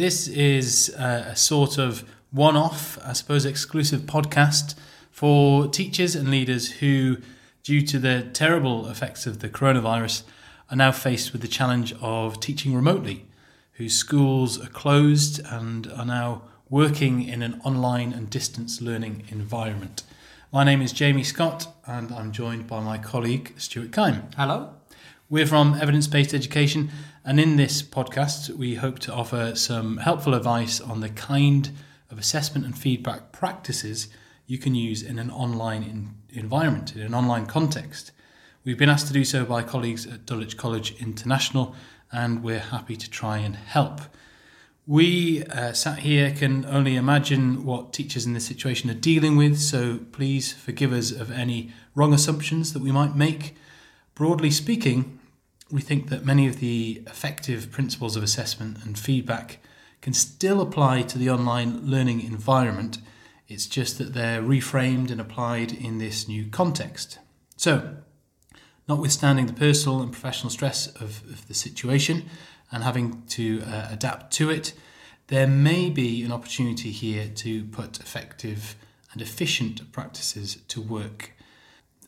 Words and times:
This 0.00 0.28
is 0.28 0.88
a, 0.98 1.32
a 1.32 1.36
sort 1.36 1.76
of 1.76 2.08
one 2.30 2.56
off, 2.56 2.98
I 3.04 3.12
suppose, 3.12 3.44
exclusive 3.44 4.00
podcast 4.06 4.74
for 5.10 5.68
teachers 5.68 6.16
and 6.16 6.30
leaders 6.30 6.70
who, 6.80 7.18
due 7.62 7.82
to 7.82 7.98
the 7.98 8.22
terrible 8.32 8.88
effects 8.88 9.26
of 9.26 9.40
the 9.40 9.50
coronavirus, 9.50 10.22
are 10.70 10.76
now 10.78 10.90
faced 10.90 11.32
with 11.34 11.42
the 11.42 11.48
challenge 11.48 11.92
of 12.00 12.40
teaching 12.40 12.72
remotely, 12.72 13.26
whose 13.72 13.94
schools 13.94 14.58
are 14.58 14.70
closed 14.70 15.38
and 15.44 15.92
are 15.92 16.06
now 16.06 16.44
working 16.70 17.22
in 17.22 17.42
an 17.42 17.60
online 17.62 18.14
and 18.14 18.30
distance 18.30 18.80
learning 18.80 19.24
environment. 19.28 20.02
My 20.50 20.64
name 20.64 20.80
is 20.80 20.94
Jamie 20.94 21.24
Scott, 21.24 21.68
and 21.86 22.10
I'm 22.10 22.32
joined 22.32 22.66
by 22.66 22.80
my 22.80 22.96
colleague 22.96 23.52
Stuart 23.58 23.90
Kime. 23.90 24.32
Hello. 24.34 24.76
We're 25.28 25.46
from 25.46 25.74
Evidence 25.74 26.06
Based 26.06 26.32
Education, 26.32 26.90
and 27.24 27.38
in 27.38 27.56
this 27.56 27.82
podcast, 27.82 28.48
we 28.50 28.76
hope 28.76 28.98
to 29.00 29.12
offer 29.12 29.54
some 29.54 29.98
helpful 29.98 30.34
advice 30.34 30.80
on 30.80 31.00
the 31.00 31.10
kind 31.10 31.70
of 32.10 32.18
assessment 32.18 32.64
and 32.64 32.76
feedback 32.76 33.30
practices 33.30 34.08
you 34.46 34.56
can 34.56 34.74
use 34.74 35.02
in 35.02 35.18
an 35.18 35.30
online 35.30 35.82
in- 35.82 36.14
environment, 36.30 36.96
in 36.96 37.02
an 37.02 37.14
online 37.14 37.44
context. 37.44 38.12
We've 38.64 38.78
been 38.78 38.88
asked 38.88 39.06
to 39.08 39.12
do 39.12 39.24
so 39.24 39.44
by 39.44 39.62
colleagues 39.62 40.06
at 40.06 40.24
Dulwich 40.24 40.56
College 40.56 40.98
International, 40.98 41.74
and 42.10 42.42
we're 42.42 42.58
happy 42.58 42.96
to 42.96 43.10
try 43.10 43.36
and 43.38 43.54
help. 43.54 44.00
We 44.86 45.44
uh, 45.44 45.74
sat 45.74 45.98
here 45.98 46.30
can 46.30 46.64
only 46.64 46.96
imagine 46.96 47.64
what 47.64 47.92
teachers 47.92 48.24
in 48.24 48.32
this 48.32 48.46
situation 48.46 48.88
are 48.88 48.94
dealing 48.94 49.36
with, 49.36 49.58
so 49.58 49.98
please 50.10 50.54
forgive 50.54 50.92
us 50.92 51.12
of 51.12 51.30
any 51.30 51.70
wrong 51.94 52.14
assumptions 52.14 52.72
that 52.72 52.82
we 52.82 52.90
might 52.90 53.14
make. 53.14 53.54
Broadly 54.14 54.50
speaking, 54.50 55.19
we 55.70 55.80
think 55.80 56.08
that 56.08 56.24
many 56.24 56.46
of 56.46 56.58
the 56.58 57.02
effective 57.06 57.70
principles 57.70 58.16
of 58.16 58.22
assessment 58.22 58.84
and 58.84 58.98
feedback 58.98 59.58
can 60.00 60.12
still 60.12 60.60
apply 60.60 61.02
to 61.02 61.18
the 61.18 61.30
online 61.30 61.86
learning 61.86 62.20
environment. 62.22 62.98
It's 63.48 63.66
just 63.66 63.98
that 63.98 64.14
they're 64.14 64.42
reframed 64.42 65.10
and 65.10 65.20
applied 65.20 65.72
in 65.72 65.98
this 65.98 66.26
new 66.26 66.46
context. 66.46 67.18
So, 67.56 67.96
notwithstanding 68.88 69.46
the 69.46 69.52
personal 69.52 70.00
and 70.00 70.10
professional 70.10 70.50
stress 70.50 70.86
of, 70.86 71.22
of 71.30 71.46
the 71.48 71.54
situation 71.54 72.24
and 72.72 72.82
having 72.82 73.22
to 73.28 73.62
uh, 73.66 73.88
adapt 73.90 74.32
to 74.34 74.50
it, 74.50 74.72
there 75.26 75.46
may 75.46 75.90
be 75.90 76.24
an 76.24 76.32
opportunity 76.32 76.90
here 76.90 77.28
to 77.36 77.64
put 77.64 78.00
effective 78.00 78.74
and 79.12 79.22
efficient 79.22 79.92
practices 79.92 80.58
to 80.68 80.80
work 80.80 81.32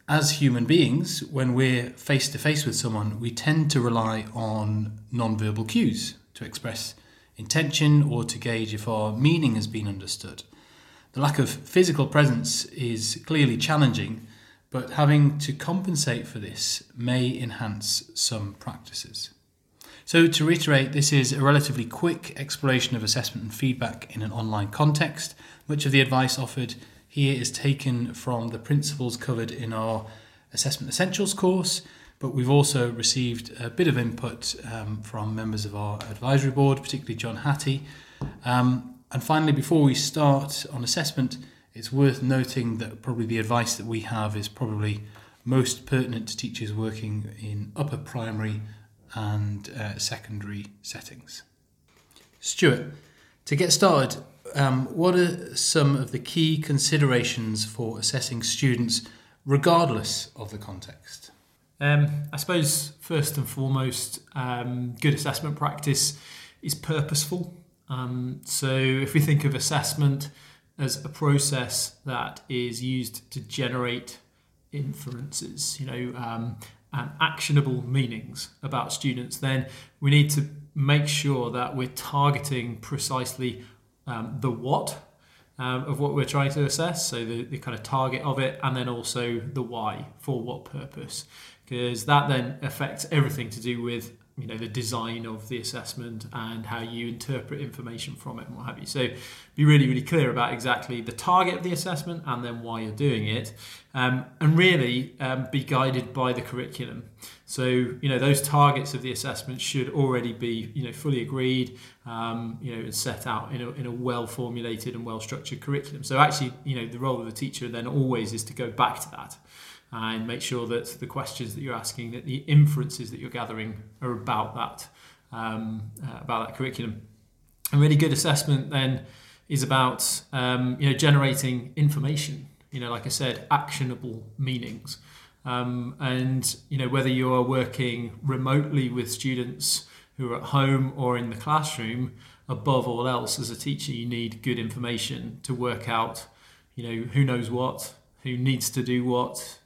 as 0.08 0.32
human 0.32 0.64
beings, 0.64 1.22
when 1.24 1.54
we're 1.54 1.90
face 1.90 2.28
to 2.30 2.38
face 2.38 2.66
with 2.66 2.74
someone, 2.74 3.20
we 3.20 3.30
tend 3.30 3.70
to 3.70 3.80
rely 3.80 4.26
on 4.34 4.98
non-verbal 5.10 5.64
cues 5.64 6.16
to 6.34 6.44
express 6.44 6.94
intention 7.36 8.02
or 8.02 8.24
to 8.24 8.38
gauge 8.38 8.74
if 8.74 8.88
our 8.88 9.12
meaning 9.12 9.54
has 9.54 9.66
been 9.66 9.88
understood. 9.88 10.42
The 11.12 11.20
lack 11.20 11.38
of 11.38 11.48
physical 11.48 12.06
presence 12.06 12.64
is 12.66 13.22
clearly 13.26 13.56
challenging, 13.56 14.26
but 14.70 14.92
having 14.92 15.38
to 15.38 15.52
compensate 15.52 16.26
for 16.26 16.38
this 16.38 16.82
may 16.96 17.38
enhance 17.38 18.10
some 18.14 18.54
practices. 18.54 19.30
So, 20.04 20.26
to 20.26 20.44
reiterate, 20.44 20.92
this 20.92 21.12
is 21.12 21.32
a 21.32 21.42
relatively 21.42 21.84
quick 21.84 22.32
exploration 22.36 22.96
of 22.96 23.04
assessment 23.04 23.44
and 23.44 23.54
feedback 23.54 24.14
in 24.14 24.22
an 24.22 24.32
online 24.32 24.68
context. 24.68 25.34
Much 25.68 25.86
of 25.86 25.92
the 25.92 26.00
advice 26.00 26.38
offered 26.38 26.74
here 27.12 27.38
is 27.38 27.50
taken 27.50 28.14
from 28.14 28.48
the 28.48 28.58
principles 28.58 29.18
covered 29.18 29.50
in 29.50 29.74
our 29.74 30.06
Assessment 30.54 30.88
Essentials 30.88 31.34
course, 31.34 31.82
but 32.18 32.30
we've 32.30 32.48
also 32.48 32.90
received 32.90 33.52
a 33.60 33.68
bit 33.68 33.86
of 33.86 33.98
input 33.98 34.54
um, 34.72 35.02
from 35.02 35.34
members 35.34 35.66
of 35.66 35.76
our 35.76 35.98
advisory 36.10 36.50
board, 36.50 36.78
particularly 36.78 37.14
John 37.14 37.36
Hattie. 37.36 37.82
Um, 38.46 38.94
and 39.10 39.22
finally, 39.22 39.52
before 39.52 39.82
we 39.82 39.94
start 39.94 40.64
on 40.72 40.82
assessment, 40.82 41.36
it's 41.74 41.92
worth 41.92 42.22
noting 42.22 42.78
that 42.78 43.02
probably 43.02 43.26
the 43.26 43.38
advice 43.38 43.74
that 43.74 43.84
we 43.84 44.00
have 44.00 44.34
is 44.34 44.48
probably 44.48 45.02
most 45.44 45.84
pertinent 45.84 46.28
to 46.28 46.36
teachers 46.38 46.72
working 46.72 47.28
in 47.38 47.72
upper 47.76 47.98
primary 47.98 48.62
and 49.14 49.68
uh, 49.78 49.98
secondary 49.98 50.68
settings. 50.80 51.42
Stuart, 52.40 52.94
to 53.44 53.54
get 53.54 53.70
started, 53.70 54.24
um, 54.54 54.86
what 54.86 55.14
are 55.14 55.54
some 55.56 55.96
of 55.96 56.12
the 56.12 56.18
key 56.18 56.58
considerations 56.58 57.64
for 57.64 57.98
assessing 57.98 58.42
students, 58.42 59.02
regardless 59.44 60.30
of 60.36 60.50
the 60.50 60.58
context? 60.58 61.30
Um, 61.80 62.24
I 62.32 62.36
suppose 62.36 62.92
first 63.00 63.36
and 63.36 63.48
foremost, 63.48 64.20
um, 64.34 64.94
good 65.00 65.14
assessment 65.14 65.56
practice 65.56 66.18
is 66.62 66.74
purposeful. 66.74 67.60
Um, 67.88 68.40
so 68.44 68.68
if 68.68 69.14
we 69.14 69.20
think 69.20 69.44
of 69.44 69.54
assessment 69.54 70.30
as 70.78 71.04
a 71.04 71.08
process 71.08 71.96
that 72.06 72.40
is 72.48 72.82
used 72.82 73.30
to 73.32 73.40
generate 73.40 74.18
inferences, 74.70 75.78
you 75.80 75.86
know, 75.86 76.18
um, 76.18 76.56
and 76.92 77.10
actionable 77.20 77.82
meanings 77.86 78.50
about 78.62 78.92
students, 78.92 79.38
then 79.38 79.66
we 80.00 80.10
need 80.10 80.30
to 80.30 80.48
make 80.74 81.08
sure 81.08 81.50
that 81.50 81.76
we're 81.76 81.88
targeting 81.88 82.76
precisely 82.76 83.64
um, 84.06 84.38
the 84.40 84.50
what 84.50 84.98
um, 85.58 85.84
of 85.84 86.00
what 86.00 86.14
we're 86.14 86.24
trying 86.24 86.50
to 86.50 86.64
assess, 86.64 87.06
so 87.06 87.24
the, 87.24 87.44
the 87.44 87.58
kind 87.58 87.74
of 87.74 87.82
target 87.82 88.22
of 88.22 88.38
it, 88.38 88.58
and 88.62 88.76
then 88.76 88.88
also 88.88 89.38
the 89.40 89.62
why, 89.62 90.06
for 90.18 90.40
what 90.40 90.64
purpose, 90.64 91.26
because 91.64 92.06
that 92.06 92.28
then 92.28 92.58
affects 92.62 93.06
everything 93.12 93.50
to 93.50 93.60
do 93.60 93.82
with 93.82 94.12
you 94.38 94.46
know 94.46 94.56
the 94.56 94.66
design 94.66 95.26
of 95.26 95.48
the 95.48 95.60
assessment 95.60 96.24
and 96.32 96.64
how 96.64 96.80
you 96.80 97.06
interpret 97.06 97.60
information 97.60 98.16
from 98.16 98.38
it 98.38 98.48
and 98.48 98.56
what 98.56 98.64
have 98.64 98.78
you. 98.78 98.86
So 98.86 99.08
be 99.54 99.64
really 99.64 99.86
really 99.86 100.02
clear 100.02 100.30
about 100.30 100.52
exactly 100.52 101.00
the 101.02 101.12
target 101.12 101.54
of 101.54 101.62
the 101.62 101.72
assessment 101.72 102.22
and 102.26 102.42
then 102.42 102.62
why 102.62 102.80
you're 102.80 102.92
doing 102.92 103.26
it, 103.26 103.52
um, 103.94 104.24
and 104.40 104.56
really 104.56 105.14
um, 105.20 105.48
be 105.52 105.62
guided 105.62 106.12
by 106.12 106.32
the 106.32 106.42
curriculum. 106.42 107.04
So 107.52 107.66
you 107.66 108.08
know 108.08 108.18
those 108.18 108.40
targets 108.40 108.94
of 108.94 109.02
the 109.02 109.12
assessment 109.12 109.60
should 109.60 109.90
already 109.90 110.32
be 110.32 110.72
you 110.74 110.84
know 110.84 110.92
fully 110.94 111.20
agreed, 111.20 111.78
um, 112.06 112.56
you 112.62 112.74
know, 112.74 112.80
and 112.80 112.94
set 112.94 113.26
out 113.26 113.52
in 113.52 113.60
a, 113.60 113.68
in 113.72 113.84
a 113.84 113.90
well 113.90 114.26
formulated 114.26 114.94
and 114.94 115.04
well 115.04 115.20
structured 115.20 115.60
curriculum. 115.60 116.02
So 116.02 116.18
actually 116.18 116.54
you 116.64 116.76
know 116.76 116.90
the 116.90 116.98
role 116.98 117.20
of 117.20 117.26
the 117.26 117.32
teacher 117.32 117.68
then 117.68 117.86
always 117.86 118.32
is 118.32 118.42
to 118.44 118.54
go 118.54 118.70
back 118.70 119.00
to 119.00 119.10
that 119.10 119.36
and 119.92 120.26
make 120.26 120.40
sure 120.40 120.66
that 120.68 120.86
the 120.98 121.06
questions 121.06 121.54
that 121.54 121.60
you're 121.60 121.74
asking, 121.74 122.12
that 122.12 122.24
the 122.24 122.36
inferences 122.36 123.10
that 123.10 123.20
you're 123.20 123.28
gathering 123.28 123.82
are 124.00 124.12
about 124.12 124.54
that 124.54 124.88
um, 125.30 125.90
uh, 126.02 126.20
about 126.22 126.48
that 126.48 126.56
curriculum. 126.56 127.02
A 127.74 127.76
really 127.76 127.96
good 127.96 128.14
assessment 128.14 128.70
then 128.70 129.04
is 129.50 129.62
about 129.62 130.22
um, 130.32 130.78
you 130.80 130.88
know 130.88 130.96
generating 130.96 131.74
information. 131.76 132.48
You 132.70 132.80
know, 132.80 132.90
like 132.90 133.04
I 133.04 133.10
said, 133.10 133.46
actionable 133.50 134.26
meanings. 134.38 134.96
Um, 135.44 135.96
and 135.98 136.56
you 136.68 136.78
know 136.78 136.88
whether 136.88 137.08
you 137.08 137.32
are 137.34 137.42
working 137.42 138.18
remotely 138.22 138.88
with 138.88 139.10
students 139.10 139.86
who 140.16 140.32
are 140.32 140.36
at 140.36 140.42
home 140.44 140.92
or 140.96 141.16
in 141.16 141.30
the 141.30 141.36
classroom, 141.36 142.12
above 142.48 142.86
all 142.86 143.08
else, 143.08 143.38
as 143.38 143.50
a 143.50 143.56
teacher, 143.56 143.92
you 143.92 144.06
need 144.06 144.42
good 144.42 144.58
information 144.58 145.40
to 145.42 145.54
work 145.54 145.88
out, 145.88 146.26
you 146.74 146.84
know, 146.84 147.04
who 147.12 147.24
knows 147.24 147.50
what, 147.50 147.94
who 148.22 148.36
needs 148.36 148.70
to 148.70 148.82
do 148.82 149.04
what, 149.04 149.58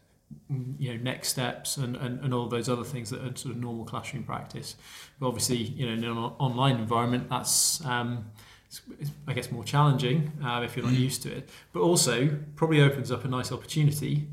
you 0.78 0.92
know, 0.92 1.02
next 1.02 1.28
steps, 1.28 1.76
and, 1.76 1.96
and, 1.96 2.20
and 2.20 2.32
all 2.32 2.46
those 2.46 2.68
other 2.68 2.84
things 2.84 3.10
that 3.10 3.20
are 3.20 3.36
sort 3.36 3.54
of 3.54 3.60
normal 3.60 3.84
classroom 3.84 4.22
practice. 4.22 4.76
But 5.18 5.28
obviously, 5.28 5.58
you 5.58 5.86
know, 5.86 5.92
in 5.92 6.04
an 6.04 6.16
online 6.16 6.76
environment, 6.76 7.28
that's 7.28 7.84
um, 7.84 8.30
it's, 8.68 9.10
I 9.26 9.32
guess 9.32 9.50
more 9.50 9.64
challenging 9.64 10.32
uh, 10.44 10.62
if 10.64 10.76
you're 10.76 10.86
not 10.86 10.94
used 10.94 11.22
to 11.22 11.32
it. 11.36 11.48
But 11.72 11.80
also, 11.80 12.38
probably 12.54 12.80
opens 12.80 13.10
up 13.10 13.24
a 13.24 13.28
nice 13.28 13.52
opportunity 13.52 14.28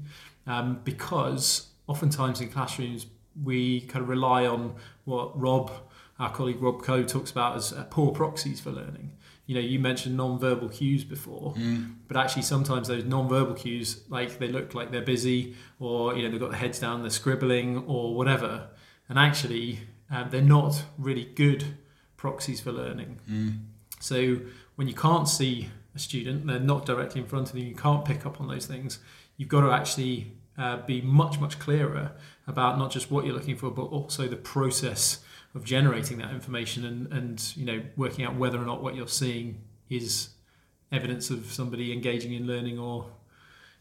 um, 0.48 0.81
because 0.84 1.68
oftentimes 1.88 2.42
in 2.42 2.50
classrooms 2.50 3.06
we 3.42 3.81
kind 3.81 4.04
of 4.04 4.10
rely 4.10 4.45
on 4.45 4.75
what 5.06 5.40
Rob, 5.40 5.72
our 6.19 6.31
colleague 6.31 6.62
Rob 6.62 6.84
Coe, 6.84 7.04
talks 7.04 7.31
about 7.31 7.56
as 7.56 7.74
uh, 7.74 7.86
poor 7.90 8.12
proxies 8.12 8.60
for 8.60 8.72
learning. 8.72 9.12
You 9.45 9.56
know, 9.56 9.62
you 9.62 9.80
mentioned 9.80 10.16
non-verbal 10.16 10.69
cues 10.69 11.04
before, 11.04 11.54
mm. 11.56 11.95
but 12.07 12.16
actually 12.16 12.44
sometimes 12.44 12.88
those 12.88 13.04
non-verbal 13.04 13.56
cues, 13.56 14.04
like 14.07 14.40
they 14.40 14.48
look 14.48 14.74
like 14.74 14.92
they're 14.92 15.01
busy, 15.01 15.56
or 15.80 16.16
you 16.16 16.24
know 16.24 16.30
they've 16.30 16.40
got 16.40 16.51
their 16.51 16.60
heads 16.60 16.80
down, 16.80 17.01
they're 17.01 17.10
scribbling, 17.10 17.80
or 17.86 18.16
whatever, 18.16 18.69
and 19.10 19.19
actually 19.19 19.80
um, 20.10 20.30
they're 20.30 20.42
not 20.42 20.86
really 20.98 21.25
good 21.25 21.66
proxies 22.16 22.62
for 22.62 22.72
learning. 22.72 23.19
Mm. 23.30 23.60
So 24.00 24.38
when 24.75 24.88
you 24.88 24.94
can't 24.94 25.28
see 25.28 25.69
a 25.94 26.00
student, 26.00 26.48
they're 26.48 26.60
not 26.60 26.86
directly 26.86 27.19
in 27.22 27.28
front 27.28 27.50
of 27.50 27.57
you, 27.57 27.66
you 27.66 27.75
can't 27.75 28.06
pick 28.06 28.25
up 28.25 28.40
on 28.40 28.48
those 28.48 28.66
things 28.66 29.00
you've 29.44 29.50
got 29.50 29.60
to 29.60 29.72
actually 29.72 30.31
uh, 30.57 30.78
be 30.86 31.01
much 31.01 31.38
much 31.38 31.60
clearer 31.60 32.13
about 32.48 32.78
not 32.78 32.90
just 32.92 33.12
what 33.12 33.25
you're 33.25 33.36
looking 33.36 33.57
for 33.57 33.69
but 33.69 33.84
also 33.84 34.25
the 34.25 34.38
process 34.38 35.22
of 35.54 35.66
generating 35.66 36.18
that 36.18 36.31
information 36.31 36.86
and 36.86 37.12
and 37.12 37.54
you 37.57 37.66
know 37.66 37.81
working 37.98 38.24
out 38.24 38.36
whether 38.36 38.57
or 38.57 38.66
not 38.66 38.81
what 38.81 38.95
you're 38.95 39.06
seeing 39.06 39.60
is 39.90 40.30
evidence 40.94 41.30
of 41.30 41.51
somebody 41.51 41.92
engaging 41.92 42.31
in 42.34 42.48
learning 42.48 42.80
or 42.80 43.06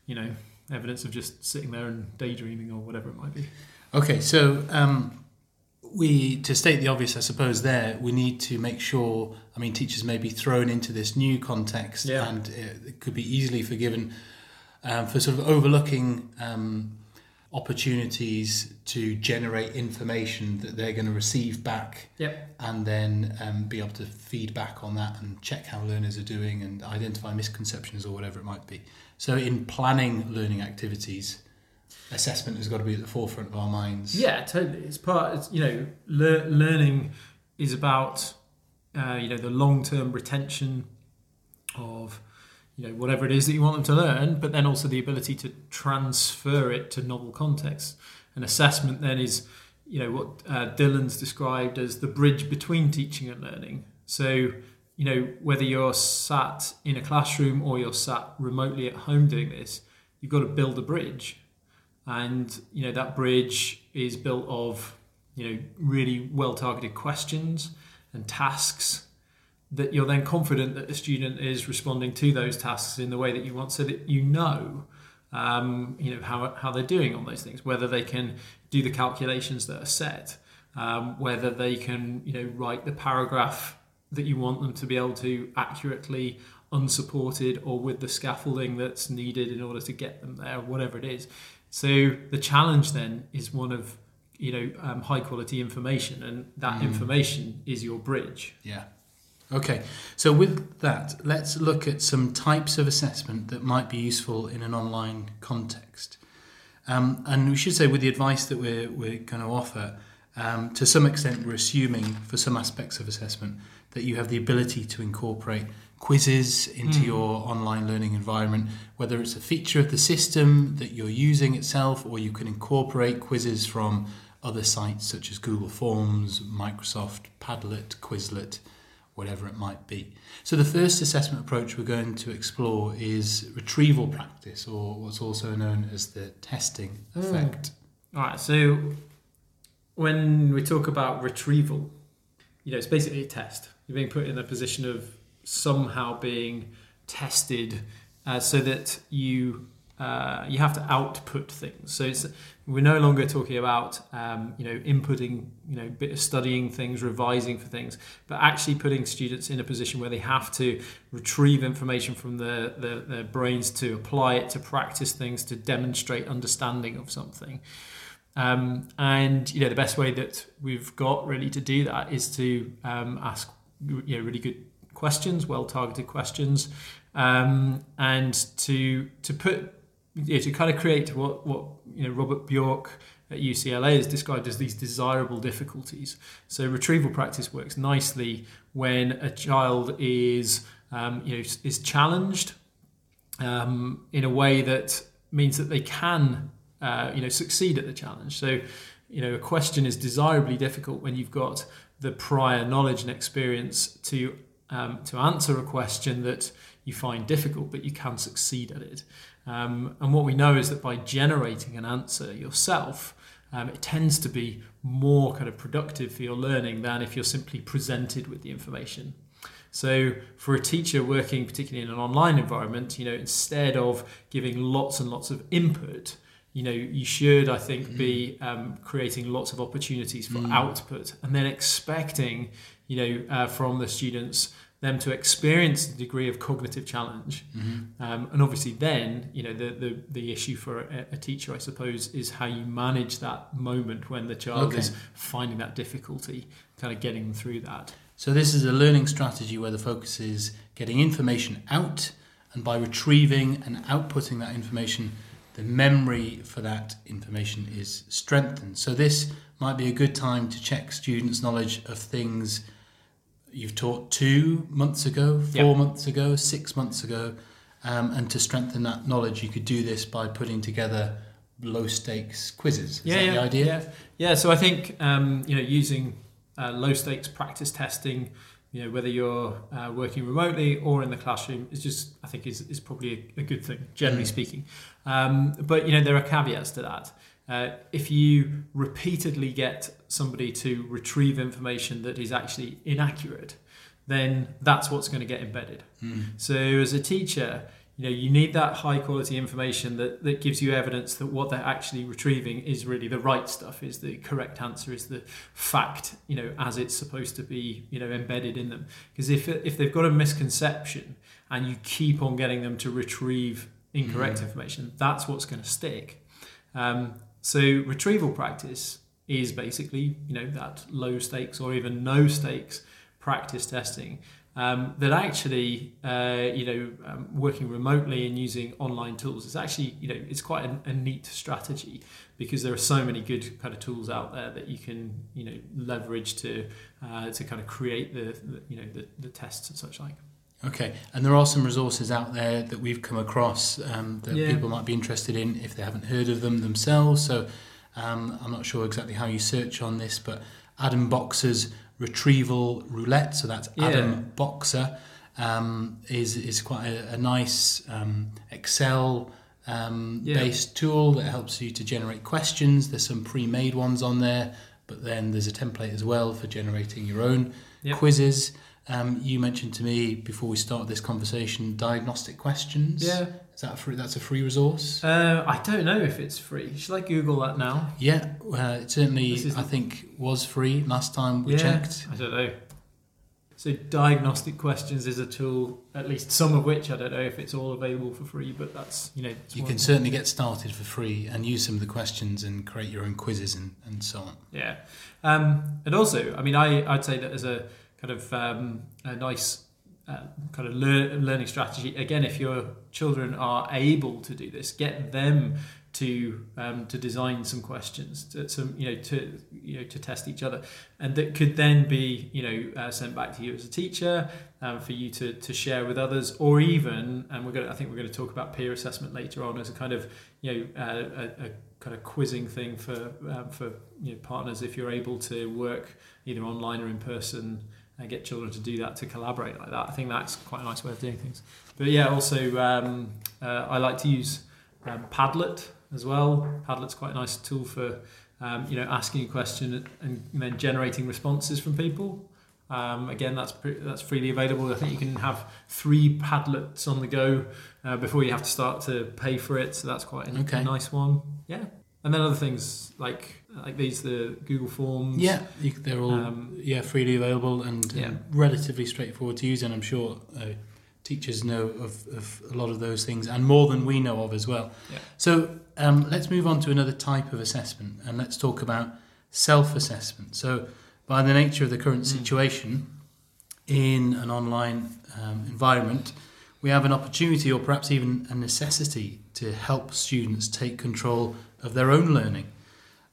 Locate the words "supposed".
306.94-307.36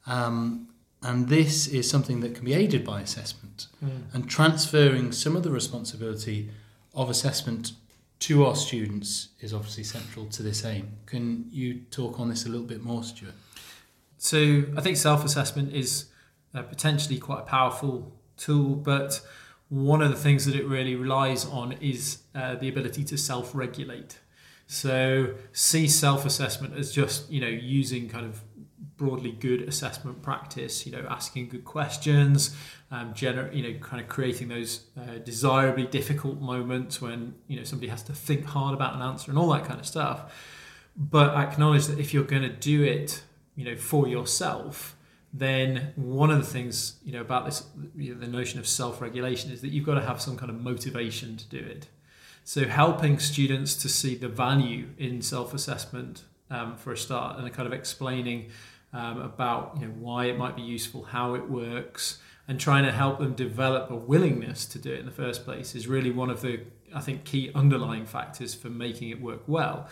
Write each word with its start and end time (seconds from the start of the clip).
Um, 0.06 0.70
and 1.02 1.30
this 1.30 1.68
is 1.68 1.90
something 1.90 2.20
that 2.22 2.36
can 2.36 2.44
be 2.44 2.54
aided 2.54 2.84
by 2.84 3.02
assessment. 3.02 3.68
Mm. 3.84 4.14
And 4.14 4.30
transferring 4.30 5.12
some 5.12 5.36
of 5.36 5.44
the 5.44 5.52
responsibility 5.52 6.50
of 6.94 7.10
assessment 7.10 7.72
to 8.20 8.46
our 8.46 8.56
students 8.56 9.30
is 9.40 9.54
obviously 9.54 9.84
central 9.84 10.26
to 10.28 10.44
this 10.44 10.66
aim. 10.66 10.98
Can 11.06 11.46
you 11.52 11.82
talk 11.92 12.20
on 12.20 12.30
this 12.30 12.46
a 12.46 12.50
little 12.50 12.68
bit 12.68 12.84
more, 12.84 13.04
Stuart? 13.04 13.34
So, 14.18 14.66
I 14.76 14.82
think 14.82 14.98
self 14.98 15.24
assessment 15.24 15.74
is 15.74 16.08
uh, 16.54 16.64
potentially 16.64 17.18
quite 17.18 17.40
a 17.40 17.44
powerful 17.44 18.12
tool, 18.36 18.76
but 18.76 19.22
one 19.70 20.02
of 20.02 20.10
the 20.10 20.18
things 20.18 20.46
that 20.46 20.56
it 20.56 20.66
really 20.66 20.96
relies 20.96 21.46
on 21.46 21.74
is 21.74 22.24
uh, 22.36 22.56
the 22.56 22.68
ability 22.68 23.06
to 23.06 23.18
self 23.18 23.56
regulate. 23.56 24.20
So, 24.72 25.34
see 25.52 25.88
self 25.88 26.28
assessment 26.28 26.78
as 26.78 26.92
just, 26.92 27.28
you 27.32 27.42
know, 27.42 27.48
using 27.48 28.08
kind 28.08 28.24
of 28.24 28.44
broadly 28.98 29.32
good 29.32 29.64
assessment 29.64 30.22
practice. 30.22 30.86
You 30.86 30.92
know, 30.92 31.08
asking 31.10 31.50
good 31.50 31.66
questions, 31.66 32.56
um, 32.92 33.16
gener- 33.16 33.52
you 33.52 33.64
know, 33.64 33.80
kind 33.80 34.00
of 34.00 34.08
creating 34.08 34.50
those 34.50 34.86
uh, 34.96 35.18
desirably 35.26 35.88
difficult 35.88 36.40
moments 36.40 37.02
when 37.02 37.34
you 37.48 37.58
know 37.58 37.64
somebody 37.64 37.90
has 37.90 38.04
to 38.04 38.14
think 38.14 38.46
hard 38.46 38.76
about 38.76 38.94
an 38.94 39.02
answer 39.02 39.32
and 39.32 39.40
all 39.40 39.50
that 39.54 39.66
kind 39.66 39.80
of 39.80 39.88
stuff. 39.88 40.32
But 40.96 41.34
acknowledge 41.34 41.88
that 41.88 41.98
if 41.98 42.14
you're 42.14 42.24
going 42.24 42.44
to 42.44 42.50
do 42.56 42.84
it, 42.84 43.24
you 43.56 43.66
know, 43.66 43.76
for 43.76 44.08
yourself, 44.08 44.96
then 45.34 45.94
one 45.96 46.30
of 46.30 46.38
the 46.38 46.46
things 46.46 47.00
you 47.04 47.14
know 47.14 47.22
about 47.22 47.46
this, 47.46 47.64
you 47.96 48.14
know, 48.14 48.20
the 48.20 48.28
notion 48.28 48.60
of 48.60 48.68
self-regulation 48.68 49.50
is 49.50 49.62
that 49.62 49.70
you've 49.70 49.88
got 49.88 49.96
to 49.96 50.06
have 50.06 50.22
some 50.22 50.38
kind 50.38 50.52
of 50.52 50.62
motivation 50.62 51.38
to 51.38 51.50
do 51.50 51.58
it. 51.58 51.88
So 52.50 52.66
helping 52.66 53.20
students 53.20 53.76
to 53.76 53.88
see 53.88 54.16
the 54.16 54.28
value 54.28 54.88
in 54.98 55.22
self-assessment 55.22 56.24
um, 56.50 56.78
for 56.78 56.92
a 56.92 56.98
start, 56.98 57.38
and 57.38 57.54
kind 57.54 57.68
of 57.68 57.74
explaining 57.74 58.50
um, 58.92 59.22
about 59.22 59.78
you 59.80 59.86
know 59.86 59.94
why 60.00 60.26
it 60.26 60.36
might 60.36 60.56
be 60.56 60.64
useful, 60.64 61.04
how 61.04 61.36
it 61.36 61.48
works, 61.48 62.18
and 62.48 62.60
trying 62.60 62.86
to 62.86 62.92
help 62.92 63.20
them 63.20 63.36
develop 63.36 63.92
a 63.92 63.96
willingness 63.96 64.66
to 64.66 64.80
do 64.80 64.92
it 64.92 65.00
in 65.00 65.06
the 65.06 65.12
first 65.12 65.46
place 65.46 65.76
is 65.76 65.88
really 65.88 66.10
one 66.10 66.32
of 66.32 66.42
the 66.42 66.62
I 66.92 67.02
think 67.02 67.24
key 67.24 67.52
underlying 67.54 68.08
factors 68.08 68.56
for 68.56 68.72
making 68.72 69.10
it 69.12 69.22
work 69.22 69.44
well. 69.46 69.88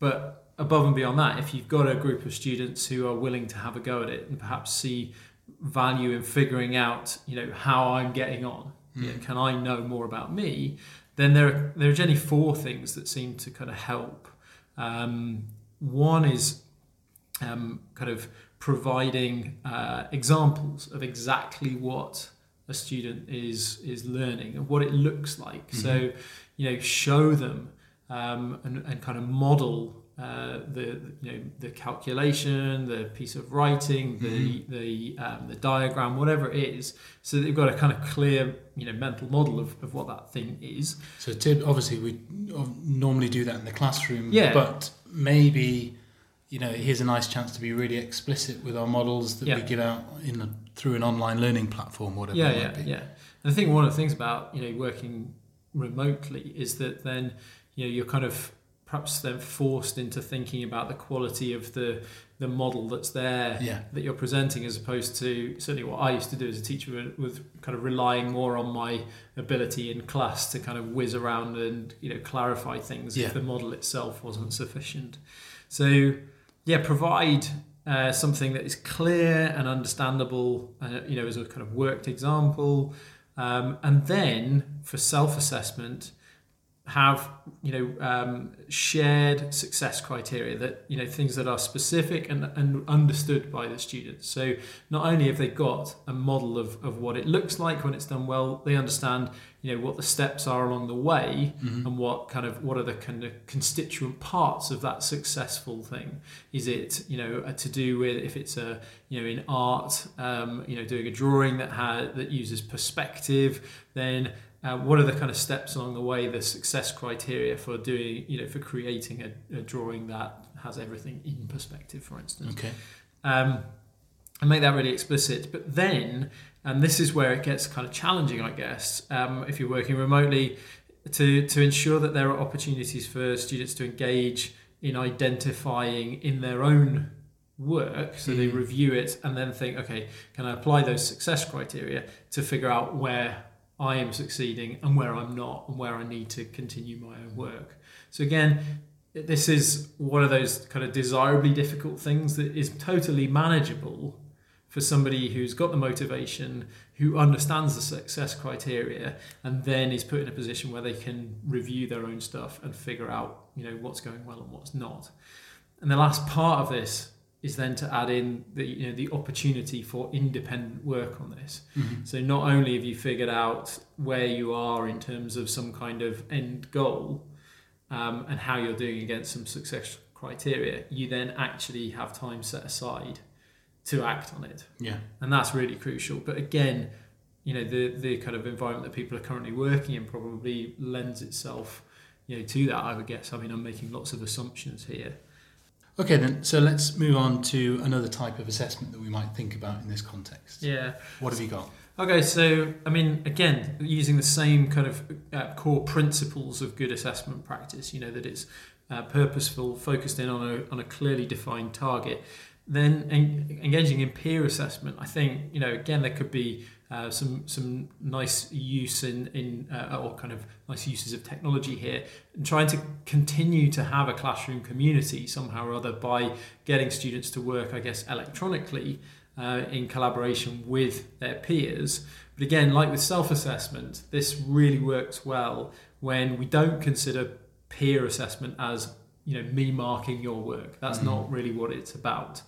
But 0.00 0.48
above 0.58 0.86
and 0.86 0.96
beyond 0.96 1.16
that, 1.20 1.38
if 1.38 1.54
you've 1.54 1.68
got 1.68 1.88
a 1.88 1.94
group 1.94 2.26
of 2.26 2.34
students 2.34 2.88
who 2.88 3.06
are 3.06 3.14
willing 3.14 3.46
to 3.46 3.58
have 3.58 3.76
a 3.76 3.80
go 3.80 4.02
at 4.02 4.08
it 4.08 4.28
and 4.28 4.36
perhaps 4.36 4.72
see 4.72 5.14
value 5.60 6.10
in 6.10 6.24
figuring 6.24 6.74
out 6.74 7.18
you 7.24 7.36
know 7.36 7.52
how 7.52 7.92
I'm 7.92 8.12
getting 8.12 8.44
on, 8.44 8.72
mm. 8.96 9.02
you 9.02 9.12
know, 9.12 9.18
can 9.24 9.36
I 9.36 9.52
know 9.56 9.80
more 9.82 10.04
about 10.04 10.32
me? 10.34 10.78
Then 11.16 11.34
there 11.34 11.46
are, 11.46 11.72
there 11.76 11.90
are 11.90 11.92
generally 11.92 12.18
four 12.18 12.56
things 12.56 12.94
that 12.94 13.08
seem 13.08 13.36
to 13.36 13.50
kind 13.50 13.70
of 13.70 13.76
help. 13.76 14.28
Um, 14.76 15.44
one 15.78 16.24
is 16.24 16.62
um, 17.40 17.80
kind 17.94 18.10
of 18.10 18.28
providing 18.58 19.58
uh, 19.64 20.04
examples 20.12 20.90
of 20.90 21.02
exactly 21.02 21.74
what 21.76 22.30
a 22.68 22.74
student 22.74 23.28
is 23.28 23.78
is 23.80 24.06
learning 24.06 24.56
and 24.56 24.68
what 24.68 24.82
it 24.82 24.92
looks 24.92 25.38
like. 25.38 25.70
Mm-hmm. 25.70 25.78
So, 25.78 26.12
you 26.56 26.70
know, 26.70 26.78
show 26.78 27.34
them 27.34 27.72
um, 28.08 28.60
and, 28.64 28.78
and 28.86 29.00
kind 29.00 29.18
of 29.18 29.28
model 29.28 30.03
uh, 30.16 30.60
the 30.72 31.00
you 31.22 31.32
know 31.32 31.40
the 31.58 31.70
calculation, 31.70 32.86
the 32.86 33.04
piece 33.14 33.34
of 33.34 33.52
writing, 33.52 34.18
the 34.18 34.28
Mm-hmm. 34.64 34.72
the 34.72 35.16
um, 35.18 35.48
the 35.48 35.56
diagram, 35.56 36.16
whatever 36.16 36.50
it 36.52 36.68
is, 36.78 36.94
so 37.22 37.36
that 37.36 37.42
they've 37.42 37.54
got 37.54 37.68
a 37.68 37.74
kind 37.74 37.92
of 37.92 38.00
clear 38.08 38.54
you 38.76 38.86
know 38.86 38.92
mental 38.92 39.28
model 39.30 39.58
of, 39.58 39.74
of 39.82 39.92
what 39.94 40.06
that 40.06 40.32
thing 40.32 40.58
is. 40.60 40.96
So 41.18 41.32
tip, 41.32 41.66
obviously 41.66 41.98
we 41.98 42.20
normally 42.84 43.28
do 43.28 43.44
that 43.44 43.56
in 43.56 43.64
the 43.64 43.72
classroom, 43.72 44.32
Yeah. 44.32 44.52
but 44.52 44.90
maybe 45.10 45.96
you 46.48 46.58
know 46.60 46.70
here's 46.70 47.00
a 47.00 47.04
nice 47.04 47.26
chance 47.26 47.50
to 47.52 47.60
be 47.60 47.72
really 47.72 47.96
explicit 47.96 48.62
with 48.64 48.76
our 48.76 48.86
models 48.86 49.40
that 49.40 49.48
we 49.56 49.62
give 49.62 49.80
out 49.80 50.04
in 50.24 50.40
a, 50.40 50.48
through 50.76 50.94
an 50.94 51.02
online 51.02 51.40
learning 51.40 51.66
platform, 51.66 52.14
whatever. 52.16 52.38
yeah, 52.38 52.50
it 52.50 52.56
yeah, 52.58 52.66
might 52.66 52.84
be. 52.84 52.90
yeah. 52.90 53.02
And 53.42 53.52
I 53.52 53.54
think 53.54 53.70
one 53.72 53.84
of 53.84 53.90
the 53.90 53.96
things 53.96 54.12
about 54.12 54.54
you 54.54 54.62
know 54.70 54.78
working 54.78 55.34
remotely 55.74 56.52
is 56.56 56.78
that 56.78 57.02
then 57.02 57.32
you 57.74 57.84
know 57.84 57.90
you're 57.90 58.04
kind 58.04 58.24
of 58.24 58.52
perhaps 58.94 59.18
then 59.18 59.40
forced 59.40 59.98
into 59.98 60.22
thinking 60.22 60.62
about 60.62 60.86
the 60.88 60.94
quality 60.94 61.52
of 61.52 61.72
the 61.72 62.00
the 62.38 62.46
model 62.48 62.88
that's 62.88 63.10
there 63.10 63.58
Yeah. 63.62 63.82
that 63.92 64.02
you're 64.02 64.12
presenting 64.24 64.64
as 64.64 64.76
opposed 64.76 65.16
to 65.16 65.58
certainly 65.60 65.84
what 65.84 65.98
I 65.98 66.10
used 66.12 66.30
to 66.30 66.36
do 66.36 66.48
as 66.48 66.58
a 66.58 66.62
teacher 66.62 66.90
with- 66.92 67.16
with 67.18 67.60
kind 67.62 67.76
of 67.78 67.84
relying 67.84 68.30
more 68.32 68.56
on 68.56 68.66
my 68.72 69.02
ability 69.36 69.90
in 69.92 70.02
class 70.02 70.50
to 70.52 70.58
kind 70.58 70.76
of 70.76 70.88
whiz 70.96 71.14
around 71.14 71.56
and 71.56 71.94
you 72.00 72.08
know 72.12 72.20
clarify 72.24 72.78
things 72.78 73.16
Yeah. 73.16 73.26
if 73.28 73.34
the 73.34 73.42
model 73.42 73.72
itself 73.72 74.22
wasn't 74.24 74.52
sufficient. 74.52 75.18
So 75.68 76.14
yeah, 76.64 76.78
provide 76.78 77.46
uh, 77.86 78.12
something 78.12 78.52
that 78.54 78.62
is 78.64 78.76
clear 78.76 79.52
and 79.56 79.68
understandable, 79.68 80.72
uh, 80.80 81.00
you 81.06 81.16
know, 81.20 81.26
as 81.26 81.36
a 81.36 81.44
kind 81.44 81.60
of 81.62 81.74
worked 81.74 82.08
example, 82.08 82.94
um, 83.36 83.76
and 83.82 84.06
then 84.06 84.64
for 84.82 84.96
self-assessment, 84.96 86.12
have 86.86 87.30
you 87.62 87.72
know 87.72 88.06
um, 88.06 88.52
shared 88.68 89.54
success 89.54 90.02
criteria 90.02 90.58
that 90.58 90.84
you 90.88 90.98
know 90.98 91.06
things 91.06 91.34
that 91.34 91.48
are 91.48 91.58
specific 91.58 92.28
and, 92.28 92.44
and 92.56 92.86
understood 92.86 93.50
by 93.50 93.66
the 93.66 93.78
students. 93.78 94.28
So 94.28 94.54
not 94.90 95.06
only 95.06 95.26
have 95.28 95.38
they 95.38 95.48
got 95.48 95.94
a 96.06 96.12
model 96.12 96.58
of, 96.58 96.84
of 96.84 96.98
what 96.98 97.16
it 97.16 97.26
looks 97.26 97.58
like 97.58 97.84
when 97.84 97.94
it's 97.94 98.04
done 98.04 98.26
well 98.26 98.60
they 98.66 98.76
understand 98.76 99.30
you 99.62 99.74
know 99.74 99.82
what 99.82 99.96
the 99.96 100.02
steps 100.02 100.46
are 100.46 100.68
along 100.68 100.88
the 100.88 100.94
way 100.94 101.54
and 101.86 101.96
what 101.96 102.28
kind 102.28 102.44
of 102.44 102.62
what 102.62 102.76
are 102.76 102.82
the 102.82 102.92
kind 102.92 103.24
of 103.24 103.32
constituent 103.46 104.20
parts 104.20 104.70
of 104.70 104.82
that 104.82 105.02
successful 105.02 105.82
thing. 105.82 106.20
Is 106.52 106.68
it 106.68 107.08
you 107.08 107.16
know 107.16 107.40
to 107.50 107.68
do 107.70 107.98
with 107.98 108.22
if 108.22 108.36
it's 108.36 108.58
a 108.58 108.78
you 109.08 109.22
know 109.22 109.26
in 109.26 109.42
art 109.48 110.06
um, 110.18 110.64
you 110.68 110.76
know 110.76 110.84
doing 110.84 111.06
a 111.06 111.10
drawing 111.10 111.56
that 111.56 111.72
has 111.72 112.14
that 112.14 112.30
uses 112.30 112.60
perspective 112.60 113.82
then 113.94 114.32
uh, 114.64 114.76
what 114.78 114.98
are 114.98 115.04
the 115.04 115.12
kind 115.12 115.30
of 115.30 115.36
steps 115.36 115.76
along 115.76 115.92
the 115.94 116.00
way, 116.00 116.26
the 116.26 116.42
success 116.42 116.90
criteria 116.90 117.56
for 117.56 117.76
doing, 117.76 118.24
you 118.28 118.40
know, 118.40 118.48
for 118.48 118.58
creating 118.58 119.22
a, 119.22 119.58
a 119.58 119.62
drawing 119.62 120.06
that 120.08 120.46
has 120.62 120.78
everything 120.78 121.20
in 121.24 121.46
perspective, 121.46 122.02
for 122.02 122.18
instance? 122.18 122.54
Okay. 122.58 122.72
Um, 123.22 123.58
and 124.40 124.48
make 124.50 124.62
that 124.62 124.74
really 124.74 124.90
explicit. 124.90 125.52
But 125.52 125.74
then, 125.74 126.30
and 126.64 126.82
this 126.82 126.98
is 126.98 127.12
where 127.14 127.32
it 127.32 127.42
gets 127.42 127.66
kind 127.66 127.86
of 127.86 127.92
challenging, 127.92 128.40
I 128.40 128.50
guess, 128.50 129.02
um, 129.10 129.44
if 129.48 129.60
you're 129.60 129.68
working 129.68 129.96
remotely, 129.96 130.56
to, 131.12 131.46
to 131.46 131.62
ensure 131.62 132.00
that 132.00 132.14
there 132.14 132.30
are 132.30 132.40
opportunities 132.40 133.06
for 133.06 133.36
students 133.36 133.74
to 133.74 133.84
engage 133.84 134.54
in 134.80 134.96
identifying 134.96 136.22
in 136.22 136.40
their 136.40 136.62
own 136.62 137.10
work. 137.58 138.18
So 138.18 138.32
they 138.34 138.48
Mm. 138.48 138.54
review 138.54 138.92
it 138.94 139.20
and 139.22 139.36
then 139.36 139.52
think, 139.52 139.78
okay, 139.78 140.08
can 140.34 140.46
I 140.46 140.52
apply 140.52 140.82
those 140.82 141.06
success 141.06 141.44
criteria 141.48 142.04
to 142.32 142.42
figure 142.42 142.70
out 142.70 142.96
where 142.96 143.44
I 143.78 143.96
am 143.96 144.12
succeeding 144.12 144.78
and 144.82 144.96
where 144.96 145.14
I'm 145.14 145.34
not 145.34 145.68
and 145.68 145.78
where 145.78 145.94
I 145.94 146.04
need 146.04 146.30
to 146.30 146.44
continue 146.44 146.96
my 146.98 147.16
own 147.16 147.34
work. 147.34 147.80
So 148.10 148.22
again, 148.22 148.60
this 149.12 149.48
is 149.48 149.88
one 149.98 150.24
of 150.24 150.30
those 150.30 150.66
kind 150.66 150.84
of 150.84 150.92
desirably 150.92 151.54
difficult 151.54 152.00
things 152.00 152.36
that 152.36 152.56
is 152.56 152.70
totally 152.78 153.26
manageable 153.26 154.18
for 154.68 154.80
somebody 154.80 155.32
who's 155.32 155.54
got 155.54 155.70
the 155.70 155.76
motivation, 155.76 156.66
who 156.94 157.16
understands 157.16 157.76
the 157.76 157.80
success 157.80 158.34
criteria, 158.34 159.16
and 159.44 159.62
then 159.62 159.92
is 159.92 160.02
put 160.02 160.20
in 160.20 160.26
a 160.26 160.32
position 160.32 160.72
where 160.72 160.82
they 160.82 160.92
can 160.92 161.36
review 161.46 161.86
their 161.86 162.04
own 162.04 162.20
stuff 162.20 162.60
and 162.64 162.74
figure 162.74 163.08
out, 163.08 163.46
you 163.54 163.62
know, 163.62 163.76
what's 163.80 164.00
going 164.00 164.26
well 164.26 164.40
and 164.40 164.50
what's 164.50 164.74
not. 164.74 165.10
And 165.80 165.88
the 165.88 165.96
last 165.96 166.26
part 166.26 166.58
of 166.60 166.70
this 166.70 167.12
is 167.46 167.56
then 167.56 167.74
to 167.76 167.86
add 168.00 168.08
in 168.10 168.26
the 168.54 168.64
you 168.64 168.86
know 168.88 168.94
the 169.02 169.08
opportunity 169.18 169.80
for 169.82 170.02
independent 170.12 170.84
work 170.84 171.20
on 171.20 171.28
this. 171.38 171.52
Mhm. 171.76 172.06
So 172.10 172.16
not 172.20 172.42
only 172.54 172.72
have 172.76 172.84
you 172.90 172.96
figured 172.96 173.28
out 173.44 173.66
where 173.96 174.26
you 174.38 174.54
are 174.54 174.88
in 174.88 174.98
terms 174.98 175.36
of 175.36 175.48
some 175.50 175.70
kind 175.72 176.00
of 176.08 176.12
end 176.30 176.70
goal 176.70 177.04
um, 177.90 178.24
and 178.30 178.40
how 178.40 178.56
you're 178.62 178.76
doing 178.86 178.98
against 179.06 179.30
some 179.32 179.46
success 179.46 179.98
criteria, 180.14 180.84
you 180.90 181.06
then 181.16 181.28
actually 181.48 181.90
have 181.90 182.18
time 182.18 182.42
set 182.42 182.64
aside 182.64 183.20
to 183.90 184.02
act 184.02 184.32
on 184.36 184.42
it, 184.44 184.64
Yeah. 184.80 184.98
and 185.20 185.30
that's 185.30 185.54
really 185.54 185.76
crucial. 185.76 186.18
But 186.28 186.36
again, 186.38 186.90
you 187.46 187.52
know 187.56 187.64
the 187.74 187.82
the 188.06 188.16
kind 188.24 188.36
of 188.40 188.46
environment 188.46 188.84
that 188.88 188.94
people 189.00 189.18
are 189.18 189.26
currently 189.30 189.52
working 189.52 189.94
in 189.98 190.06
probably 190.06 190.74
lends 190.78 191.20
itself 191.20 191.82
you 192.26 192.38
know 192.38 192.44
to 192.54 192.66
that. 192.70 192.76
I 192.90 192.96
would 192.96 193.06
guess. 193.06 193.34
I 193.34 193.36
mean, 193.36 193.50
I'm 193.50 193.62
making 193.62 193.92
lots 193.92 194.14
of 194.14 194.22
assumptions 194.22 194.86
here. 194.86 195.18
Okay, 195.98 196.16
then. 196.16 196.42
So 196.42 196.58
let's 196.58 196.96
move 196.96 197.16
on 197.16 197.42
to 197.42 197.80
another 197.84 198.08
type 198.08 198.38
of 198.38 198.48
assessment 198.48 198.92
that 198.92 199.00
we 199.00 199.08
might 199.08 199.28
think 199.36 199.54
about 199.54 199.82
in 199.82 199.88
this 199.88 200.02
context. 200.02 200.62
Yeah. 200.62 200.94
What 201.20 201.32
have 201.32 201.40
you 201.40 201.48
got? 201.48 201.70
Okay, 201.96 202.22
so 202.22 202.74
I 202.84 202.90
mean, 202.90 203.22
again, 203.24 203.76
using 203.78 204.16
the 204.16 204.22
same 204.24 204.68
kind 204.68 204.88
of 204.88 205.02
uh, 205.32 205.54
core 205.54 205.84
principles 205.84 206.60
of 206.60 206.74
good 206.74 206.90
assessment 206.90 207.44
practice, 207.44 207.94
you 207.94 208.00
know, 208.00 208.10
that 208.10 208.26
it's 208.26 208.46
uh, 208.90 209.02
purposeful, 209.02 209.76
focused 209.76 210.18
in 210.18 210.28
on 210.28 210.48
a, 210.48 210.72
on 210.72 210.80
a 210.80 210.84
clearly 210.84 211.26
defined 211.26 211.72
target. 211.72 212.22
Then 212.66 213.08
en- 213.10 213.60
engaging 213.62 214.00
in 214.00 214.10
peer 214.10 214.44
assessment, 214.44 214.96
I 214.98 215.06
think, 215.06 215.52
you 215.52 215.60
know, 215.60 215.72
again, 215.72 216.02
there 216.02 216.10
could 216.10 216.32
be 216.32 216.66
uh, 216.90 217.10
some 217.10 217.46
some 217.46 217.88
nice 218.00 218.52
use 218.52 219.02
in 219.02 219.28
in 219.28 219.68
uh, 219.72 219.96
or 220.02 220.14
kind 220.16 220.32
of 220.32 220.44
nice 220.68 220.86
uses 220.86 221.12
of 221.12 221.24
technology 221.24 221.74
here, 221.74 222.04
and 222.34 222.44
trying 222.46 222.66
to 222.68 222.78
continue 223.06 223.70
to 223.72 223.84
have 223.84 224.08
a 224.08 224.12
classroom 224.14 224.60
community 224.60 225.26
somehow 225.26 225.66
or 225.66 225.74
other 225.74 225.92
by 225.92 226.32
getting 226.64 226.90
students 226.90 227.30
to 227.30 227.40
work, 227.40 227.72
I 227.74 227.80
guess, 227.80 228.06
electronically 228.08 229.00
uh, 229.38 229.62
in 229.70 229.88
collaboration 229.88 230.62
with 230.66 231.18
their 231.20 231.34
peers. 231.34 232.04
But 232.36 232.44
again, 232.44 232.72
like 232.74 232.90
with 232.90 233.00
self 233.00 233.30
assessment, 233.30 234.02
this 234.10 234.40
really 234.46 234.78
works 234.78 235.24
well 235.24 235.72
when 236.00 236.36
we 236.36 236.44
don't 236.44 236.80
consider 236.82 237.32
peer 237.68 238.04
assessment 238.04 238.54
as 238.58 238.92
you 239.24 239.42
know 239.42 239.50
me 239.52 239.70
marking 239.70 240.20
your 240.22 240.40
work. 240.42 240.78
That's 240.80 240.98
Mhm. 240.98 241.04
not 241.04 241.30
really 241.30 241.50
what 241.52 241.72
it's 241.72 241.94
about. 241.94 242.42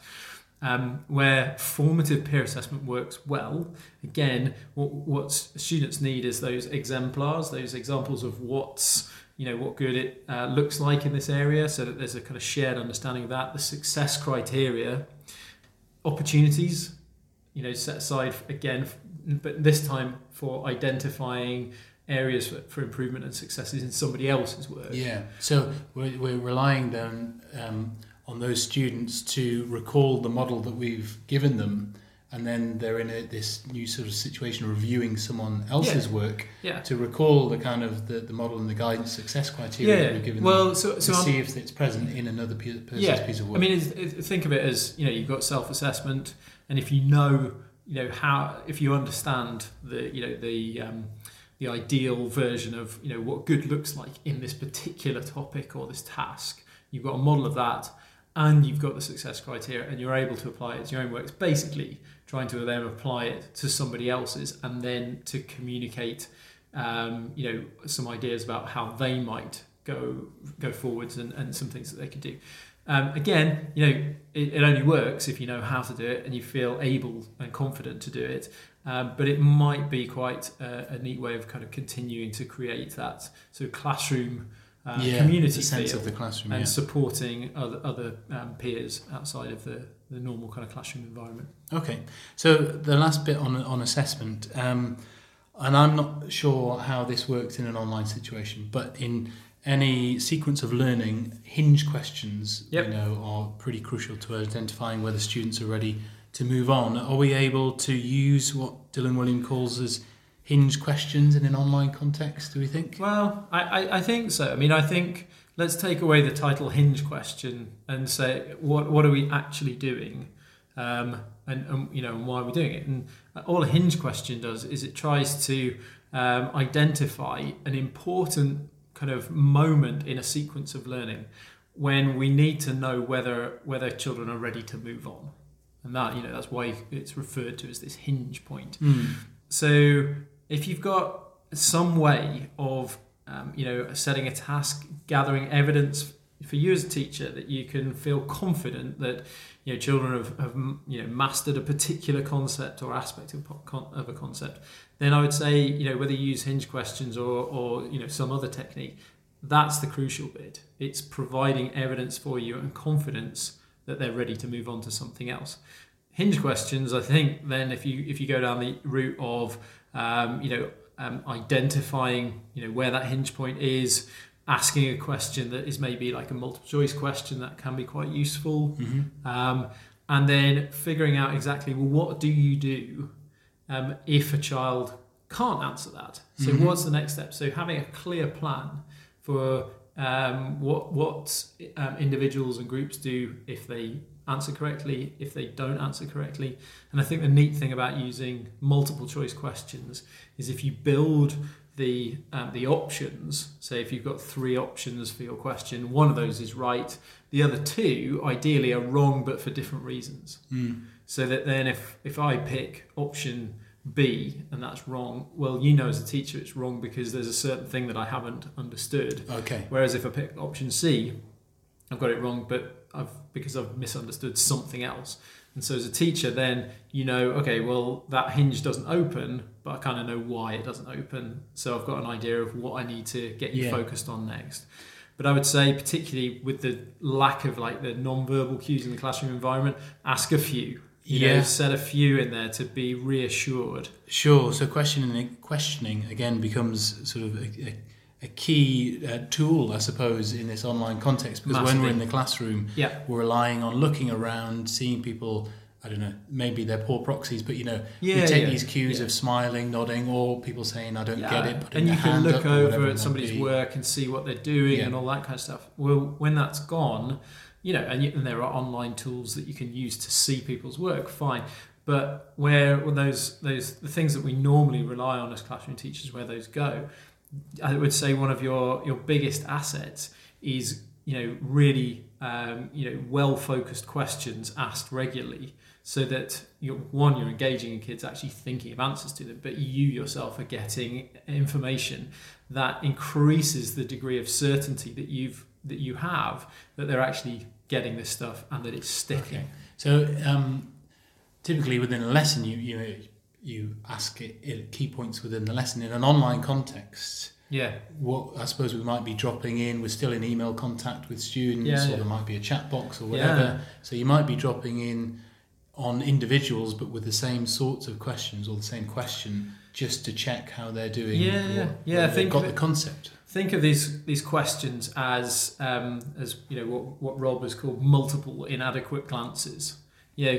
Um, 0.67 1.05
where 1.07 1.55
formative 1.59 2.25
peer 2.25 2.43
assessment 2.43 2.85
works 2.85 3.25
well, 3.25 3.73
again, 4.03 4.55
what, 4.75 4.91
what 4.91 5.31
students 5.31 6.01
need 6.01 6.25
is 6.25 6.41
those 6.41 6.67
exemplars, 6.67 7.51
those 7.51 7.73
examples 7.73 8.25
of 8.25 8.41
what's 8.41 9.09
you 9.37 9.45
know 9.49 9.57
what 9.57 9.77
good 9.77 9.95
it 9.95 10.25
uh, 10.29 10.47
looks 10.47 10.81
like 10.81 11.07
in 11.07 11.13
this 11.13 11.29
area, 11.29 11.69
so 11.69 11.85
that 11.85 11.99
there's 11.99 12.17
a 12.17 12.21
kind 12.21 12.37
of 12.37 12.43
shared 12.43 12.79
understanding 12.79 13.23
of 13.23 13.29
that. 13.29 13.53
The 13.53 13.61
success 13.61 14.21
criteria, 14.21 15.07
opportunities, 16.05 16.97
you 17.55 17.63
know, 17.63 17.73
set 17.73 17.99
aside 17.99 18.35
again, 18.49 18.89
but 19.27 19.63
this 19.63 19.87
time 19.87 20.19
for 20.31 20.67
identifying 20.67 21.75
areas 22.09 22.49
for, 22.49 22.61
for 22.63 22.83
improvement 22.83 23.25
and 23.25 23.35
successes 23.35 23.83
in 23.83 23.93
somebody 23.93 24.29
else's 24.29 24.69
work. 24.71 24.91
Yeah. 24.93 25.23
So 25.39 25.73
we're, 25.95 26.19
we're 26.19 26.39
relying 26.39 26.91
then 26.91 27.43
um, 27.61 27.97
on 28.29 28.41
those 28.41 28.63
students 28.63 29.23
to 29.23 29.65
recall 29.69 30.21
the 30.21 30.29
model 30.29 30.61
that 30.61 30.75
we've 30.75 31.19
given 31.27 31.57
them, 31.57 31.95
and 32.33 32.45
then 32.47 32.77
they're 32.79 32.99
in 32.99 33.09
a, 33.09 33.23
this 33.23 33.65
new 33.69 33.87
sort 33.87 34.09
of 34.09 34.15
situation 34.15 34.69
reviewing 34.69 35.17
someone 35.17 35.65
else's 35.71 36.09
work 36.09 36.49
Yeah. 36.63 36.81
to 36.81 36.97
recall 36.97 37.49
the 37.49 37.57
kind 37.57 37.85
of 37.85 38.09
the, 38.09 38.19
the 38.21 38.33
model 38.33 38.59
and 38.59 38.69
the 38.69 38.75
guidance 38.75 39.13
success 39.13 39.49
criteria 39.49 39.97
that 40.03 40.13
we've 40.15 40.25
given 40.25 40.43
them 40.43 40.45
Well, 40.45 40.75
so 40.75 40.99
to 40.99 41.13
I'm, 41.13 41.25
see 41.25 41.39
if 41.39 41.57
it's 41.57 41.71
present 41.71 42.11
in 42.17 42.27
another 42.27 42.57
person's 42.57 43.01
Yeah. 43.03 43.25
piece 43.25 43.39
of 43.41 43.49
work. 43.49 43.59
I 43.59 43.61
mean, 43.61 43.79
think 43.81 44.45
of 44.45 44.53
it 44.53 44.63
as 44.63 44.95
you 44.99 45.07
know, 45.07 45.13
you've 45.13 45.29
got 45.29 45.45
self-assessment, 45.45 46.35
and 46.69 46.79
if 46.81 46.91
you 46.91 47.03
know, 47.03 47.53
you 47.87 47.95
know 48.03 48.11
how, 48.11 48.57
if 48.67 48.83
you 48.83 48.93
understand 48.93 49.67
the, 49.85 50.13
you 50.15 50.27
know, 50.27 50.37
the 50.37 50.81
um, 50.83 51.05
the 51.59 51.69
ideal 51.69 52.27
version 52.27 52.77
of 52.79 52.99
you 53.03 53.15
know 53.15 53.21
what 53.21 53.47
good 53.47 53.67
looks 53.67 53.97
like 53.97 54.11
in 54.27 54.41
this 54.41 54.53
particular 54.53 55.23
topic 55.23 55.77
or 55.77 55.87
this 55.87 56.03
task, 56.03 56.63
you've 56.91 57.05
got 57.05 57.15
a 57.15 57.19
model 57.19 57.47
of 57.47 57.55
that, 57.55 57.89
and 58.37 58.65
you've 58.65 58.79
got 58.79 58.95
the 58.95 59.01
success 59.01 59.41
criteria, 59.41 59.89
and 59.89 59.99
you're 59.99 60.15
able 60.15 60.37
to 60.37 60.49
apply 60.49 60.77
it 60.77 60.87
to 60.87 60.93
your 60.95 61.03
own 61.03 61.11
work. 61.11 61.23
It's 61.23 61.33
basically 61.33 61.99
trying 62.27 62.49
to 62.49 62.59
then 62.61 62.83
apply 62.83 63.25
it 63.25 63.55
to 63.55 63.69
somebody 63.69 64.09
else's, 64.09 64.59
and 64.63 64.83
then 64.83 65.23
to 65.25 65.41
communicate, 65.41 66.29
um, 66.75 67.33
you 67.35 67.53
know, 67.53 67.65
some 67.87 68.07
ideas 68.07 68.45
about 68.45 68.69
how 68.69 68.93
they 68.93 69.19
might 69.19 69.65
go 69.85 70.29
go 70.61 70.73
forwards 70.73 71.17
and, 71.17 71.33
and 71.33 71.57
some 71.57 71.69
things 71.69 71.91
that 71.91 72.01
they 72.01 72.09
could 72.09 72.21
do. 72.21 72.37
Um, 72.89 73.09
again, 73.15 73.73
you 73.75 73.87
know, 73.87 74.05
it, 74.35 74.55
it 74.55 74.63
only 74.63 74.83
works 74.83 75.27
if 75.27 75.41
you 75.41 75.47
know 75.47 75.61
how 75.61 75.83
to 75.83 75.93
do 75.93 76.07
it 76.07 76.25
and 76.25 76.35
you 76.35 76.43
feel 76.43 76.79
able 76.81 77.27
and 77.41 77.53
confident 77.53 78.01
to 78.03 78.11
do 78.11 78.23
it. 78.23 78.49
Um, 78.85 79.15
but 79.17 79.27
it 79.27 79.41
might 79.41 79.91
be 79.91 80.07
quite 80.07 80.53
a, 80.61 80.95
a 80.95 80.99
neat 80.99 81.21
way 81.21 81.35
of 81.35 81.49
kind 81.49 81.65
of 81.65 81.73
continuing 81.73 82.31
to 82.33 82.45
create 82.45 82.95
that 82.95 83.29
sort 83.51 83.67
of 83.67 83.73
classroom 83.73 84.51
uh, 84.87 84.99
yeah, 85.03 85.19
community 85.19 85.63
sense 85.63 85.93
of 85.93 86.05
the 86.05 86.13
classroom. 86.13 86.53
and 86.53 86.61
yeah. 86.61 86.67
supporting 86.67 87.51
other, 87.57 87.81
other 87.85 88.17
um, 88.31 88.55
peers 88.59 89.03
outside 89.13 89.51
of 89.53 89.65
the, 89.65 89.85
the 90.11 90.21
normal 90.21 90.49
kind 90.49 90.65
of 90.67 90.73
classroom 90.73 91.05
environment. 91.05 91.49
Okay, 91.73 92.01
so 92.37 92.55
the 92.57 92.97
last 92.97 93.25
bit 93.25 93.37
on 93.37 93.57
on 93.57 93.83
assessment, 93.83 94.49
um, 94.55 94.97
and 95.59 95.77
I'm 95.77 95.97
not 95.97 96.31
sure 96.31 96.79
how 96.79 97.05
this 97.05 97.29
works 97.29 97.59
in 97.59 97.67
an 97.67 97.77
online 97.77 98.07
situation, 98.07 98.69
but 98.71 98.97
in 99.01 99.33
any 99.65 100.19
sequence 100.21 100.63
of 100.63 100.73
learning, 100.73 101.41
hinge 101.43 101.91
questions, 101.91 102.65
Yep. 102.71 102.85
you 102.87 102.91
know, 102.93 103.21
are 103.25 103.49
pretty 103.59 103.81
crucial 103.81 104.17
to 104.17 104.37
identifying 104.37 105.03
whether 105.03 105.19
students 105.19 105.61
are 105.61 105.67
ready 105.67 106.01
to 106.35 106.45
move 106.45 106.71
on. 106.71 106.97
Are 106.97 107.17
we 107.17 107.33
able 107.33 107.73
to 107.73 107.93
use 107.93 108.55
what 108.55 108.93
Dylan 108.93 109.17
Wiliam 109.17 109.45
calls 109.45 109.81
as 109.81 110.05
hinge 110.47 110.81
questions 110.81 111.35
in 111.35 111.45
an 111.45 111.57
online 111.57 111.91
context? 111.91 112.55
Do 112.55 112.61
we 112.61 112.69
think? 112.69 112.99
Well, 113.01 113.49
I, 113.51 113.61
I, 113.63 113.97
I 113.97 114.01
think 114.01 114.31
so. 114.31 114.53
I 114.53 114.55
mean, 114.55 114.71
I 114.71 114.81
think 114.81 115.27
let's 115.57 115.75
take 115.75 116.01
away 116.01 116.23
the 116.23 116.31
title 116.31 116.69
hinge 116.69 117.05
question 117.05 117.73
and 117.89 118.09
say 118.09 118.55
what 118.61 118.91
what 118.91 119.05
are 119.05 119.11
we 119.11 119.29
actually 119.31 119.75
doing, 119.75 120.29
um, 120.77 121.21
and, 121.49 121.67
and 121.67 121.89
you 121.95 122.01
know 122.01 122.15
and 122.15 122.27
why 122.29 122.41
are 122.41 122.45
we 122.45 122.53
doing 122.53 122.73
it? 122.73 122.87
And 122.87 123.09
all 123.45 123.65
a 123.65 123.67
hinge 123.67 123.99
question 124.01 124.41
does 124.41 124.65
is 124.65 124.85
it 124.85 124.95
tries 124.95 125.45
to 125.47 125.77
um, 126.13 126.51
identify 126.55 127.51
an 127.65 127.75
important 127.75 128.71
kind 128.95 129.11
of 129.11 129.31
moment 129.31 130.07
in 130.07 130.17
a 130.17 130.23
sequence 130.23 130.75
of 130.77 130.87
learning 130.87 131.25
when 131.75 132.17
we 132.17 132.31
need 132.31 132.61
to 132.61 132.73
know 132.73 133.01
whether 133.01 133.61
whether 133.65 133.91
children 133.91 134.31
are 134.31 134.39
ready 134.39 134.63
to 134.63 134.77
move 134.77 135.09
on, 135.09 135.31
and 135.83 135.93
that 135.97 136.15
you 136.15 136.23
know 136.23 136.33
that's 136.33 136.53
why 136.53 136.73
it's 136.93 137.17
referred 137.17 137.59
to 137.59 137.69
as 137.69 137.81
this 137.81 137.97
hinge 137.97 138.45
point. 138.45 138.79
So 139.49 140.15
if 140.49 140.69
you've 140.69 140.81
got 140.81 141.23
some 141.53 141.97
way 141.97 142.51
of 142.59 142.99
um, 143.27 143.53
you 143.57 143.65
know 143.65 143.93
setting 143.93 144.27
a 144.27 144.33
task, 144.33 144.87
gathering 145.07 145.51
evidence 145.51 146.13
for 146.45 146.57
you 146.57 146.73
as 146.73 146.85
a 146.85 146.89
teacher 146.89 147.31
that 147.31 147.49
you 147.49 147.65
can 147.65 147.95
feel 147.95 148.21
confident 148.21 149.01
that 149.01 149.25
you 149.65 149.73
know 149.73 149.79
children 149.79 150.13
have, 150.13 150.39
have 150.39 150.55
you 150.87 151.03
know 151.03 151.09
mastered 151.09 151.57
a 151.57 151.61
particular 151.61 152.23
concept 152.23 152.83
or 152.83 152.93
aspect 152.93 153.35
of, 153.35 153.45
of 153.73 154.09
a 154.09 154.13
concept, 154.13 154.61
then 154.99 155.13
I 155.13 155.21
would 155.21 155.35
say 155.35 155.61
you 155.61 155.89
know 155.89 155.97
whether 155.97 156.13
you 156.13 156.27
use 156.29 156.45
hinge 156.45 156.71
questions 156.71 157.17
or 157.17 157.45
or 157.45 157.87
you 157.87 157.99
know 157.99 158.09
some 158.09 158.31
other 158.31 158.49
technique, 158.49 158.99
that's 159.43 159.79
the 159.79 159.87
crucial 159.87 160.29
bit. 160.29 160.61
It's 160.79 161.01
providing 161.01 161.75
evidence 161.75 162.19
for 162.19 162.39
you 162.39 162.59
and 162.59 162.73
confidence 162.75 163.59
that 163.87 163.99
they're 163.99 164.13
ready 164.13 164.37
to 164.37 164.49
move 164.49 164.69
on 164.69 164.81
to 164.83 164.91
something 164.91 165.31
else 165.31 165.59
hinge 166.11 166.41
questions 166.41 166.95
i 166.95 167.01
think 167.01 167.47
then 167.47 167.71
if 167.71 167.85
you 167.85 168.03
if 168.09 168.23
you 168.23 168.27
go 168.27 168.41
down 168.41 168.59
the 168.59 168.79
route 168.85 169.15
of 169.19 169.59
um, 170.03 170.31
you 170.43 170.51
know 170.55 170.71
um, 170.99 171.23
identifying 171.27 172.41
you 172.55 172.61
know 172.65 172.73
where 172.73 172.91
that 172.91 173.05
hinge 173.07 173.35
point 173.35 173.59
is 173.61 174.09
asking 174.49 174.85
a 174.91 174.97
question 175.11 175.51
that 175.51 175.67
is 175.67 175.79
maybe 175.79 176.13
like 176.13 176.31
a 176.31 176.35
multiple 176.35 176.69
choice 176.69 176.93
question 176.93 177.41
that 177.41 177.59
can 177.59 177.75
be 177.77 177.85
quite 177.85 178.09
useful. 178.09 178.79
Um, 179.25 179.59
and 180.09 180.29
then 180.29 180.69
figuring 180.71 181.17
out 181.17 181.35
exactly 181.35 181.75
well 181.75 181.91
what 182.01 182.21
do 182.21 182.29
you 182.29 182.55
do 182.57 183.11
um, 183.69 183.97
if 184.07 184.33
a 184.33 184.39
child 184.39 184.95
can't 185.29 185.63
answer 185.65 185.91
that? 185.91 186.21
So 186.37 186.53
what's 186.65 186.85
the 186.85 186.93
next 186.93 187.15
step? 187.15 187.35
So 187.35 187.51
having 187.51 187.79
a 187.79 187.85
clear 188.03 188.29
plan 188.29 188.71
for 189.23 189.71
um, 189.97 190.61
what 190.61 190.93
what 190.93 191.45
um, 191.77 191.97
individuals 191.99 192.59
and 192.59 192.69
groups 192.69 192.97
do 192.99 193.19
if 193.49 193.67
they 193.67 193.87
answer 194.29 194.53
correctly, 194.53 195.15
if 195.19 195.35
they 195.35 195.47
don't 195.47 195.79
answer 195.79 196.07
correctly. 196.07 196.59
And 196.93 197.01
I 197.01 197.05
think 197.05 197.23
the 197.23 197.29
neat 197.29 197.55
thing 197.55 197.73
about 197.73 197.97
using 197.97 198.49
multiple 198.61 199.07
choice 199.07 199.33
questions 199.33 200.03
is 200.37 200.49
if 200.49 200.65
you 200.65 200.73
build 200.73 201.37
the 201.77 202.17
um, 202.33 202.51
the 202.53 202.67
options. 202.67 203.51
Say 203.61 203.81
if 203.81 203.93
you've 203.93 204.05
got 204.05 204.21
three 204.21 204.57
options 204.57 205.11
for 205.11 205.23
your 205.23 205.37
question, 205.37 205.91
one 205.91 206.09
of 206.09 206.17
those 206.17 206.41
is 206.41 206.55
right. 206.55 206.97
The 207.31 207.43
other 207.43 207.59
two, 207.59 208.21
ideally, 208.25 208.73
are 208.73 208.81
wrong, 208.81 209.25
but 209.25 209.41
for 209.41 209.51
different 209.51 209.85
reasons. 209.85 210.39
So 211.05 211.27
that 211.27 211.47
then, 211.47 211.67
if 211.67 211.99
if 212.03 212.19
I 212.19 212.39
pick 212.39 212.91
option 212.97 213.55
B 213.95 214.43
and 214.51 214.63
that's 214.63 214.89
wrong, 214.89 215.29
well, 215.37 215.63
you 215.63 215.73
know 215.73 215.89
as 215.89 216.03
a 216.03 216.07
teacher 216.07 216.39
it's 216.39 216.57
wrong 216.57 216.81
because 216.81 217.13
there's 217.13 217.29
a 217.29 217.33
certain 217.33 217.67
thing 217.67 217.87
that 217.87 217.97
I 217.97 218.07
haven't 218.07 218.47
understood. 218.59 219.23
Okay. 219.31 219.67
Whereas 219.69 219.95
if 219.95 220.05
I 220.05 220.09
pick 220.09 220.37
option 220.37 220.71
C, 220.71 221.13
I've 221.91 222.01
got 222.01 222.11
it 222.11 222.21
wrong, 222.21 222.47
but 222.49 222.86
I've 222.97 223.33
because 223.33 223.57
I've 223.57 223.77
misunderstood 223.77 224.37
something 224.39 224.83
else. 224.83 225.19
And 225.55 225.65
so 225.65 225.75
as 225.75 225.87
a 225.87 225.91
teacher, 225.93 226.31
then 226.31 226.71
you 226.93 227.05
know, 227.05 227.31
okay, 227.41 227.61
well 227.61 228.05
that 228.09 228.31
hinge 228.31 228.63
doesn't 228.63 228.87
open, 228.87 229.43
but 229.65 229.71
I 229.77 229.79
kind 229.79 229.99
of 230.01 230.07
know 230.07 230.19
why 230.19 230.55
it 230.55 230.65
doesn't 230.65 230.89
open. 230.89 231.43
So 231.55 231.79
I've 231.79 231.87
got 231.87 231.99
an 231.99 232.07
idea 232.07 232.41
of 232.43 232.55
what 232.57 232.83
I 232.83 232.87
need 232.87 233.07
to 233.07 233.31
get 233.39 233.53
you 233.55 233.65
Yeah. 233.65 233.71
focused 233.71 234.09
on 234.09 234.27
next. 234.27 234.67
But 235.17 235.25
I 235.25 235.33
would 235.33 235.47
say, 235.47 235.73
particularly 235.73 236.41
with 236.45 236.61
the 236.61 236.79
lack 237.01 237.47
of 237.47 237.57
like 237.59 237.81
the 237.83 237.95
non-verbal 237.95 238.57
cues 238.59 238.85
in 238.85 238.91
the 238.91 238.99
classroom 238.99 239.33
environment, 239.33 239.77
ask 240.05 240.31
a 240.33 240.39
few. 240.39 240.83
You 241.05 241.21
know, 241.21 241.35
Yeah. 241.37 241.43
set 241.43 241.73
a 241.73 241.79
few 241.79 242.19
in 242.19 242.31
there 242.33 242.51
to 242.51 242.65
be 242.65 242.95
reassured. 242.95 243.89
Sure. 244.09 244.53
So 244.53 244.67
questioning 244.67 245.37
questioning 245.41 246.05
again 246.11 246.41
becomes 246.41 247.09
sort 247.11 247.25
of 247.25 247.37
a, 247.37 247.45
a, 247.69 247.75
a 248.23 248.29
key 248.29 249.07
uh, 249.07 249.19
tool, 249.31 249.73
I 249.73 249.79
suppose, 249.79 250.33
in 250.33 250.47
this 250.49 250.65
online 250.65 251.01
context 251.01 251.45
because 251.47 251.63
when 251.63 251.83
we're 251.83 251.91
in 251.91 251.99
the 251.99 252.07
classroom, 252.07 252.69
Yeah. 252.75 252.99
we're 253.07 253.19
relying 253.21 253.63
on 253.63 253.75
looking 253.77 254.11
around, 254.11 254.69
seeing 254.71 255.03
people. 255.03 255.49
I 255.85 255.89
don't 255.89 256.01
know. 256.01 256.15
Maybe 256.29 256.65
they're 256.65 256.79
poor 256.79 257.05
proxies, 257.05 257.45
but 257.45 257.55
you 257.57 257.63
know, 257.63 257.81
Yeah, 258.01 258.23
we 258.23 258.27
take 258.27 258.43
yeah, 258.43 258.51
these 258.51 258.65
cues 258.65 258.99
yeah. 258.99 259.05
of 259.05 259.13
smiling, 259.13 259.71
nodding, 259.71 260.09
or 260.09 260.41
people 260.41 260.65
saying, 260.65 260.97
"I 260.97 261.05
don't 261.05 261.21
get 261.21 261.47
it." 261.47 261.63
And 261.73 261.87
you 261.89 261.95
can 261.97 262.25
look 262.25 262.37
up 262.37 262.47
or 262.47 262.65
whatever 262.65 262.83
over 262.83 262.91
at 262.91 262.99
somebody's 262.99 263.39
work 263.39 263.77
and 263.77 263.87
see 263.87 264.09
what 264.09 264.25
they're 264.25 264.35
doing 264.35 264.81
and 264.81 264.97
all 264.97 265.07
that 265.07 265.23
kind 265.23 265.35
of 265.37 265.41
stuff. 265.41 265.69
Well, 265.77 266.17
when 266.19 266.35
that's 266.35 266.59
gone, 266.59 267.21
you 267.63 267.73
know, 267.73 267.83
and, 267.83 268.03
and 268.03 268.27
there 268.27 268.43
are 268.43 268.53
online 268.53 268.95
tools 268.95 269.37
that 269.37 269.47
you 269.47 269.55
can 269.55 269.73
use 269.75 269.97
to 269.99 270.11
see 270.11 270.41
people's 270.41 270.77
work, 270.79 271.09
fine. 271.09 271.43
But 271.85 272.33
where 272.35 272.79
when 272.79 272.97
those 272.97 273.39
those 273.41 273.75
the 273.77 273.87
things 273.89 274.13
that 274.15 274.25
we 274.25 274.33
normally 274.33 274.83
rely 274.83 275.19
on 275.19 275.33
as 275.33 275.41
classroom 275.41 275.77
teachers, 275.77 276.13
where 276.13 276.25
those 276.25 276.49
go, 276.49 276.89
I 277.63 277.75
would 277.75 277.93
say 277.93 278.15
one 278.15 278.31
of 278.31 278.43
your 278.43 278.83
your 278.85 278.97
biggest 278.97 279.45
assets 279.47 280.11
is 280.43 280.83
you 281.05 281.19
know 281.19 281.37
really 281.41 282.05
um, 282.21 282.71
you 282.73 282.91
know 282.91 283.05
well 283.09 283.37
focused 283.37 283.87
questions 283.87 284.53
asked 284.57 284.93
regularly 284.93 285.55
so 285.83 286.05
that 286.05 286.43
you're 286.61 286.77
one 286.77 287.17
you're 287.17 287.29
engaging 287.29 287.73
in 287.73 287.81
kids 287.81 288.03
actually 288.03 288.31
thinking 288.31 288.73
of 288.73 288.81
answers 288.81 289.13
to 289.13 289.25
them 289.25 289.39
but 289.43 289.59
you 289.59 289.87
yourself 289.87 290.39
are 290.39 290.45
getting 290.45 291.09
information 291.29 292.11
that 292.51 292.83
increases 292.83 293.75
the 293.75 293.85
degree 293.85 294.19
of 294.19 294.29
certainty 294.29 294.93
that 294.93 295.09
you've 295.09 295.45
that 295.65 295.79
you 295.79 295.95
have 295.97 296.47
that 296.77 296.89
they're 296.89 297.01
actually 297.01 297.47
getting 297.69 297.97
this 297.97 298.09
stuff 298.09 298.45
and 298.51 298.65
that 298.65 298.75
it's 298.75 298.89
sticking 298.89 299.39
Okay. 299.39 299.47
So 299.77 300.09
um, 300.25 300.73
typically 301.43 301.79
within 301.79 302.03
a 302.03 302.09
lesson, 302.09 302.45
you 302.45 302.57
you 302.57 303.09
you 303.47 303.77
ask 303.89 304.21
it, 304.21 304.39
it 304.43 304.73
key 304.73 304.89
points 304.89 305.23
within 305.23 305.45
the 305.45 305.53
lesson 305.53 305.83
in 305.83 305.93
an 305.93 306.03
online 306.05 306.43
context. 306.43 307.33
yeah 307.49 307.73
What 308.01 308.37
I 308.39 308.45
suppose 308.47 308.75
we 308.75 308.83
might 308.83 309.05
be 309.05 309.15
dropping 309.15 309.59
in. 309.59 309.81
We're 309.83 309.89
still 310.01 310.13
in 310.13 310.23
email 310.25 310.53
contact 310.55 311.09
with 311.09 311.21
students, 311.21 311.69
Yeah, 311.71 311.87
or 311.87 311.91
yeah. 311.91 311.97
there 311.97 312.05
might 312.17 312.27
be 312.27 312.37
a 312.37 312.41
chat 312.41 312.71
box 312.71 313.01
or 313.01 313.07
whatever. 313.07 313.41
Yeah. 313.41 313.59
So 313.83 313.95
you 313.97 314.05
might 314.05 314.27
be 314.27 314.37
dropping 314.37 314.81
in 314.81 315.21
on 315.75 316.03
individuals, 316.03 316.73
but 316.75 316.89
with 316.89 317.05
the 317.05 317.13
same 317.13 317.47
sorts 317.47 317.87
of 317.87 317.99
questions 317.99 318.49
or 318.49 318.57
the 318.57 318.63
same 318.75 318.87
question, 318.87 319.53
just 319.73 320.05
to 320.07 320.13
check 320.13 320.51
how 320.51 320.71
they're 320.71 320.89
doing. 321.03 321.21
Yeah, 321.21 321.43
what- 321.43 321.55
yeah. 321.55 321.69
Yeah, 321.85 322.03
I 322.05 322.07
they've 322.07 322.15
think 322.17 322.33
got 322.33 322.45
the 322.47 322.53
concept. 322.53 323.11
think 323.27 323.53
of 323.53 323.61
these 323.63 324.03
these 324.11 324.23
questions 324.23 324.93
as 324.97 325.55
um, 325.61 326.01
as 326.19 326.37
you 326.49 326.57
know 326.59 326.67
what 326.73 326.83
what 327.05 327.15
Rob 327.21 327.43
has 327.43 327.55
called 327.55 327.81
multiple 327.83 328.45
inadequate 328.47 329.07
glances. 329.07 329.77
You 330.17 330.27
know, 330.33 330.39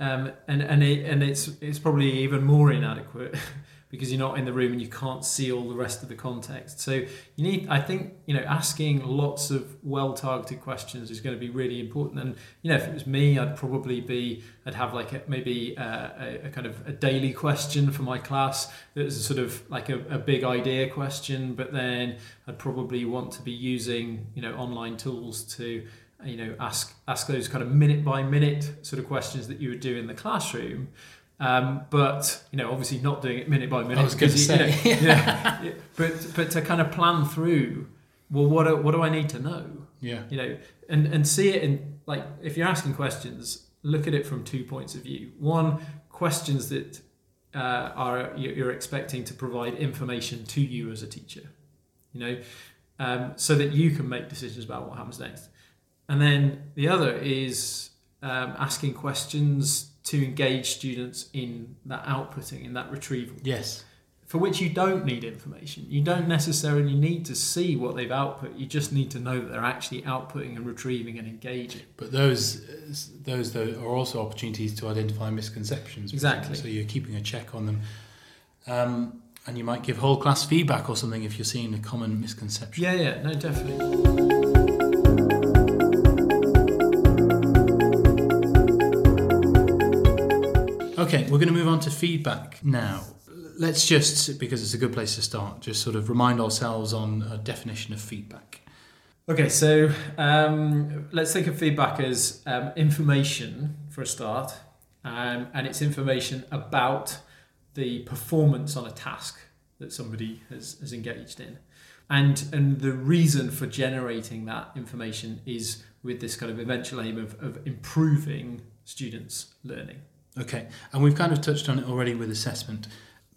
um, 0.00 0.32
and 0.48 0.62
and 0.62 0.82
it, 0.82 1.04
and 1.04 1.22
it's 1.22 1.48
it's 1.60 1.78
probably 1.78 2.10
even 2.22 2.44
more 2.44 2.72
inadequate 2.72 3.36
because 3.90 4.10
you're 4.10 4.20
not 4.20 4.38
in 4.38 4.44
the 4.44 4.52
room 4.52 4.72
and 4.72 4.80
you 4.80 4.88
can't 4.88 5.24
see 5.24 5.50
all 5.50 5.68
the 5.68 5.74
rest 5.74 6.02
of 6.02 6.08
the 6.08 6.14
context. 6.14 6.78
So 6.78 6.92
you 6.92 7.08
need, 7.36 7.66
I 7.68 7.80
think, 7.80 8.14
you 8.24 8.34
know, 8.34 8.42
asking 8.42 9.04
lots 9.04 9.50
of 9.50 9.76
well 9.82 10.14
targeted 10.14 10.60
questions 10.60 11.10
is 11.10 11.20
going 11.20 11.34
to 11.34 11.40
be 11.40 11.50
really 11.50 11.80
important. 11.80 12.20
And 12.20 12.36
you 12.62 12.70
know, 12.70 12.76
if 12.76 12.86
it 12.86 12.94
was 12.94 13.06
me, 13.06 13.38
I'd 13.38 13.56
probably 13.56 14.00
be 14.00 14.44
I'd 14.64 14.74
have 14.74 14.94
like 14.94 15.12
a, 15.12 15.22
maybe 15.26 15.76
uh, 15.76 16.10
a, 16.18 16.46
a 16.46 16.50
kind 16.50 16.66
of 16.66 16.86
a 16.86 16.92
daily 16.92 17.32
question 17.32 17.90
for 17.90 18.02
my 18.02 18.18
class 18.18 18.72
that 18.94 19.04
was 19.04 19.24
sort 19.24 19.40
of 19.40 19.68
like 19.68 19.88
a, 19.88 19.98
a 20.08 20.18
big 20.18 20.44
idea 20.44 20.88
question, 20.88 21.54
but 21.54 21.72
then 21.72 22.16
I'd 22.46 22.58
probably 22.58 23.04
want 23.04 23.32
to 23.32 23.42
be 23.42 23.52
using 23.52 24.28
you 24.34 24.40
know 24.42 24.54
online 24.54 24.96
tools 24.96 25.42
to 25.56 25.84
you 26.24 26.36
know 26.36 26.54
ask 26.60 26.94
ask 27.08 27.26
those 27.26 27.48
kind 27.48 27.62
of 27.62 27.70
minute 27.70 28.04
by 28.04 28.22
minute 28.22 28.70
sort 28.82 29.00
of 29.00 29.06
questions 29.08 29.48
that 29.48 29.60
you 29.60 29.70
would 29.70 29.80
do 29.80 29.96
in 29.96 30.06
the 30.06 30.14
classroom. 30.14 30.88
Um, 31.38 31.82
but 31.88 32.42
you 32.50 32.58
know, 32.58 32.70
obviously 32.70 32.98
not 32.98 33.22
doing 33.22 33.38
it 33.38 33.48
minute 33.48 33.70
by 33.70 33.82
minute. 33.82 33.98
I 33.98 34.02
was 34.04 34.14
going 34.14 34.30
to 34.32 34.38
say. 34.38 34.74
you 34.84 34.94
know, 34.96 35.00
yeah, 35.00 35.62
yeah, 35.64 35.72
but 35.96 36.32
but 36.36 36.50
to 36.52 36.60
kind 36.62 36.80
of 36.80 36.90
plan 36.92 37.24
through. 37.24 37.88
Well, 38.30 38.46
what 38.46 38.66
do, 38.66 38.76
what 38.76 38.92
do 38.92 39.02
I 39.02 39.08
need 39.08 39.28
to 39.30 39.38
know? 39.40 39.66
Yeah. 40.02 40.22
you 40.30 40.36
know 40.38 40.56
and 40.88 41.06
and 41.08 41.28
see 41.28 41.50
it 41.50 41.62
in 41.62 41.98
like 42.06 42.24
if 42.42 42.56
you're 42.56 42.66
asking 42.66 42.94
questions 42.94 43.66
look 43.82 44.06
at 44.06 44.14
it 44.14 44.26
from 44.26 44.44
two 44.44 44.64
points 44.64 44.94
of 44.94 45.02
view 45.02 45.32
one 45.38 45.78
questions 46.08 46.70
that 46.70 47.02
uh, 47.54 47.58
are 47.94 48.32
you- 48.34 48.48
you're 48.52 48.70
expecting 48.70 49.24
to 49.24 49.34
provide 49.34 49.74
information 49.74 50.46
to 50.46 50.62
you 50.62 50.90
as 50.90 51.02
a 51.02 51.06
teacher 51.06 51.42
you 52.14 52.20
know 52.20 52.40
um, 52.98 53.32
so 53.36 53.54
that 53.56 53.72
you 53.72 53.90
can 53.90 54.08
make 54.08 54.30
decisions 54.30 54.64
about 54.64 54.88
what 54.88 54.96
happens 54.96 55.20
next. 55.20 55.49
And 56.10 56.20
then 56.20 56.64
the 56.74 56.88
other 56.88 57.12
is 57.12 57.90
um, 58.20 58.54
asking 58.58 58.94
questions 58.94 59.92
to 60.02 60.24
engage 60.24 60.70
students 60.70 61.30
in 61.32 61.76
that 61.86 62.04
outputting, 62.04 62.64
in 62.64 62.72
that 62.74 62.90
retrieval. 62.90 63.36
Yes. 63.44 63.84
For 64.26 64.38
which 64.38 64.60
you 64.60 64.70
don't 64.70 65.04
need 65.04 65.22
information. 65.22 65.86
You 65.88 66.02
don't 66.02 66.26
necessarily 66.26 66.94
need 66.94 67.26
to 67.26 67.36
see 67.36 67.76
what 67.76 67.94
they've 67.94 68.10
output. 68.10 68.56
You 68.56 68.66
just 68.66 68.92
need 68.92 69.12
to 69.12 69.20
know 69.20 69.40
that 69.40 69.52
they're 69.52 69.64
actually 69.64 70.02
outputting 70.02 70.56
and 70.56 70.66
retrieving 70.66 71.16
and 71.16 71.28
engaging. 71.28 71.82
But 71.96 72.10
those 72.10 73.10
those 73.22 73.52
though 73.52 73.80
are 73.80 73.94
also 73.94 74.20
opportunities 74.20 74.74
to 74.80 74.88
identify 74.88 75.30
misconceptions. 75.30 76.12
Exactly. 76.12 76.56
So 76.56 76.66
you're 76.66 76.86
keeping 76.86 77.14
a 77.14 77.20
check 77.20 77.54
on 77.54 77.66
them. 77.66 77.80
Um, 78.66 79.22
and 79.46 79.56
you 79.56 79.62
might 79.62 79.84
give 79.84 79.98
whole 79.98 80.16
class 80.16 80.44
feedback 80.44 80.90
or 80.90 80.96
something 80.96 81.22
if 81.22 81.38
you're 81.38 81.44
seeing 81.44 81.72
a 81.72 81.78
common 81.78 82.20
misconception. 82.20 82.82
Yeah, 82.82 82.94
yeah, 82.94 83.22
no, 83.22 83.32
definitely. 83.32 84.59
Okay, 91.12 91.24
we're 91.24 91.38
going 91.38 91.48
to 91.48 91.52
move 91.52 91.66
on 91.66 91.80
to 91.80 91.90
feedback 91.90 92.64
now. 92.64 93.02
Let's 93.58 93.84
just, 93.84 94.38
because 94.38 94.62
it's 94.62 94.74
a 94.74 94.78
good 94.78 94.92
place 94.92 95.16
to 95.16 95.22
start, 95.22 95.60
just 95.60 95.82
sort 95.82 95.96
of 95.96 96.08
remind 96.08 96.40
ourselves 96.40 96.92
on 96.92 97.22
a 97.22 97.36
definition 97.36 97.92
of 97.92 98.00
feedback. 98.00 98.60
Okay, 99.28 99.48
so 99.48 99.90
um, 100.18 101.08
let's 101.10 101.32
think 101.32 101.48
of 101.48 101.58
feedback 101.58 101.98
as 101.98 102.44
um, 102.46 102.70
information 102.76 103.76
for 103.88 104.02
a 104.02 104.06
start, 104.06 104.54
um, 105.02 105.48
and 105.52 105.66
it's 105.66 105.82
information 105.82 106.44
about 106.52 107.18
the 107.74 108.04
performance 108.04 108.76
on 108.76 108.86
a 108.86 108.92
task 108.92 109.40
that 109.80 109.92
somebody 109.92 110.42
has, 110.48 110.78
has 110.78 110.92
engaged 110.92 111.40
in. 111.40 111.58
And, 112.08 112.44
and 112.52 112.80
the 112.80 112.92
reason 112.92 113.50
for 113.50 113.66
generating 113.66 114.44
that 114.44 114.70
information 114.76 115.40
is 115.44 115.82
with 116.04 116.20
this 116.20 116.36
kind 116.36 116.52
of 116.52 116.60
eventual 116.60 117.00
aim 117.00 117.18
of, 117.18 117.34
of 117.42 117.66
improving 117.66 118.60
students' 118.84 119.54
learning. 119.64 120.02
Okay, 120.38 120.68
and 120.92 121.02
we've 121.02 121.14
kind 121.14 121.32
of 121.32 121.40
touched 121.40 121.68
on 121.68 121.78
it 121.78 121.86
already 121.86 122.14
with 122.14 122.30
assessment. 122.30 122.86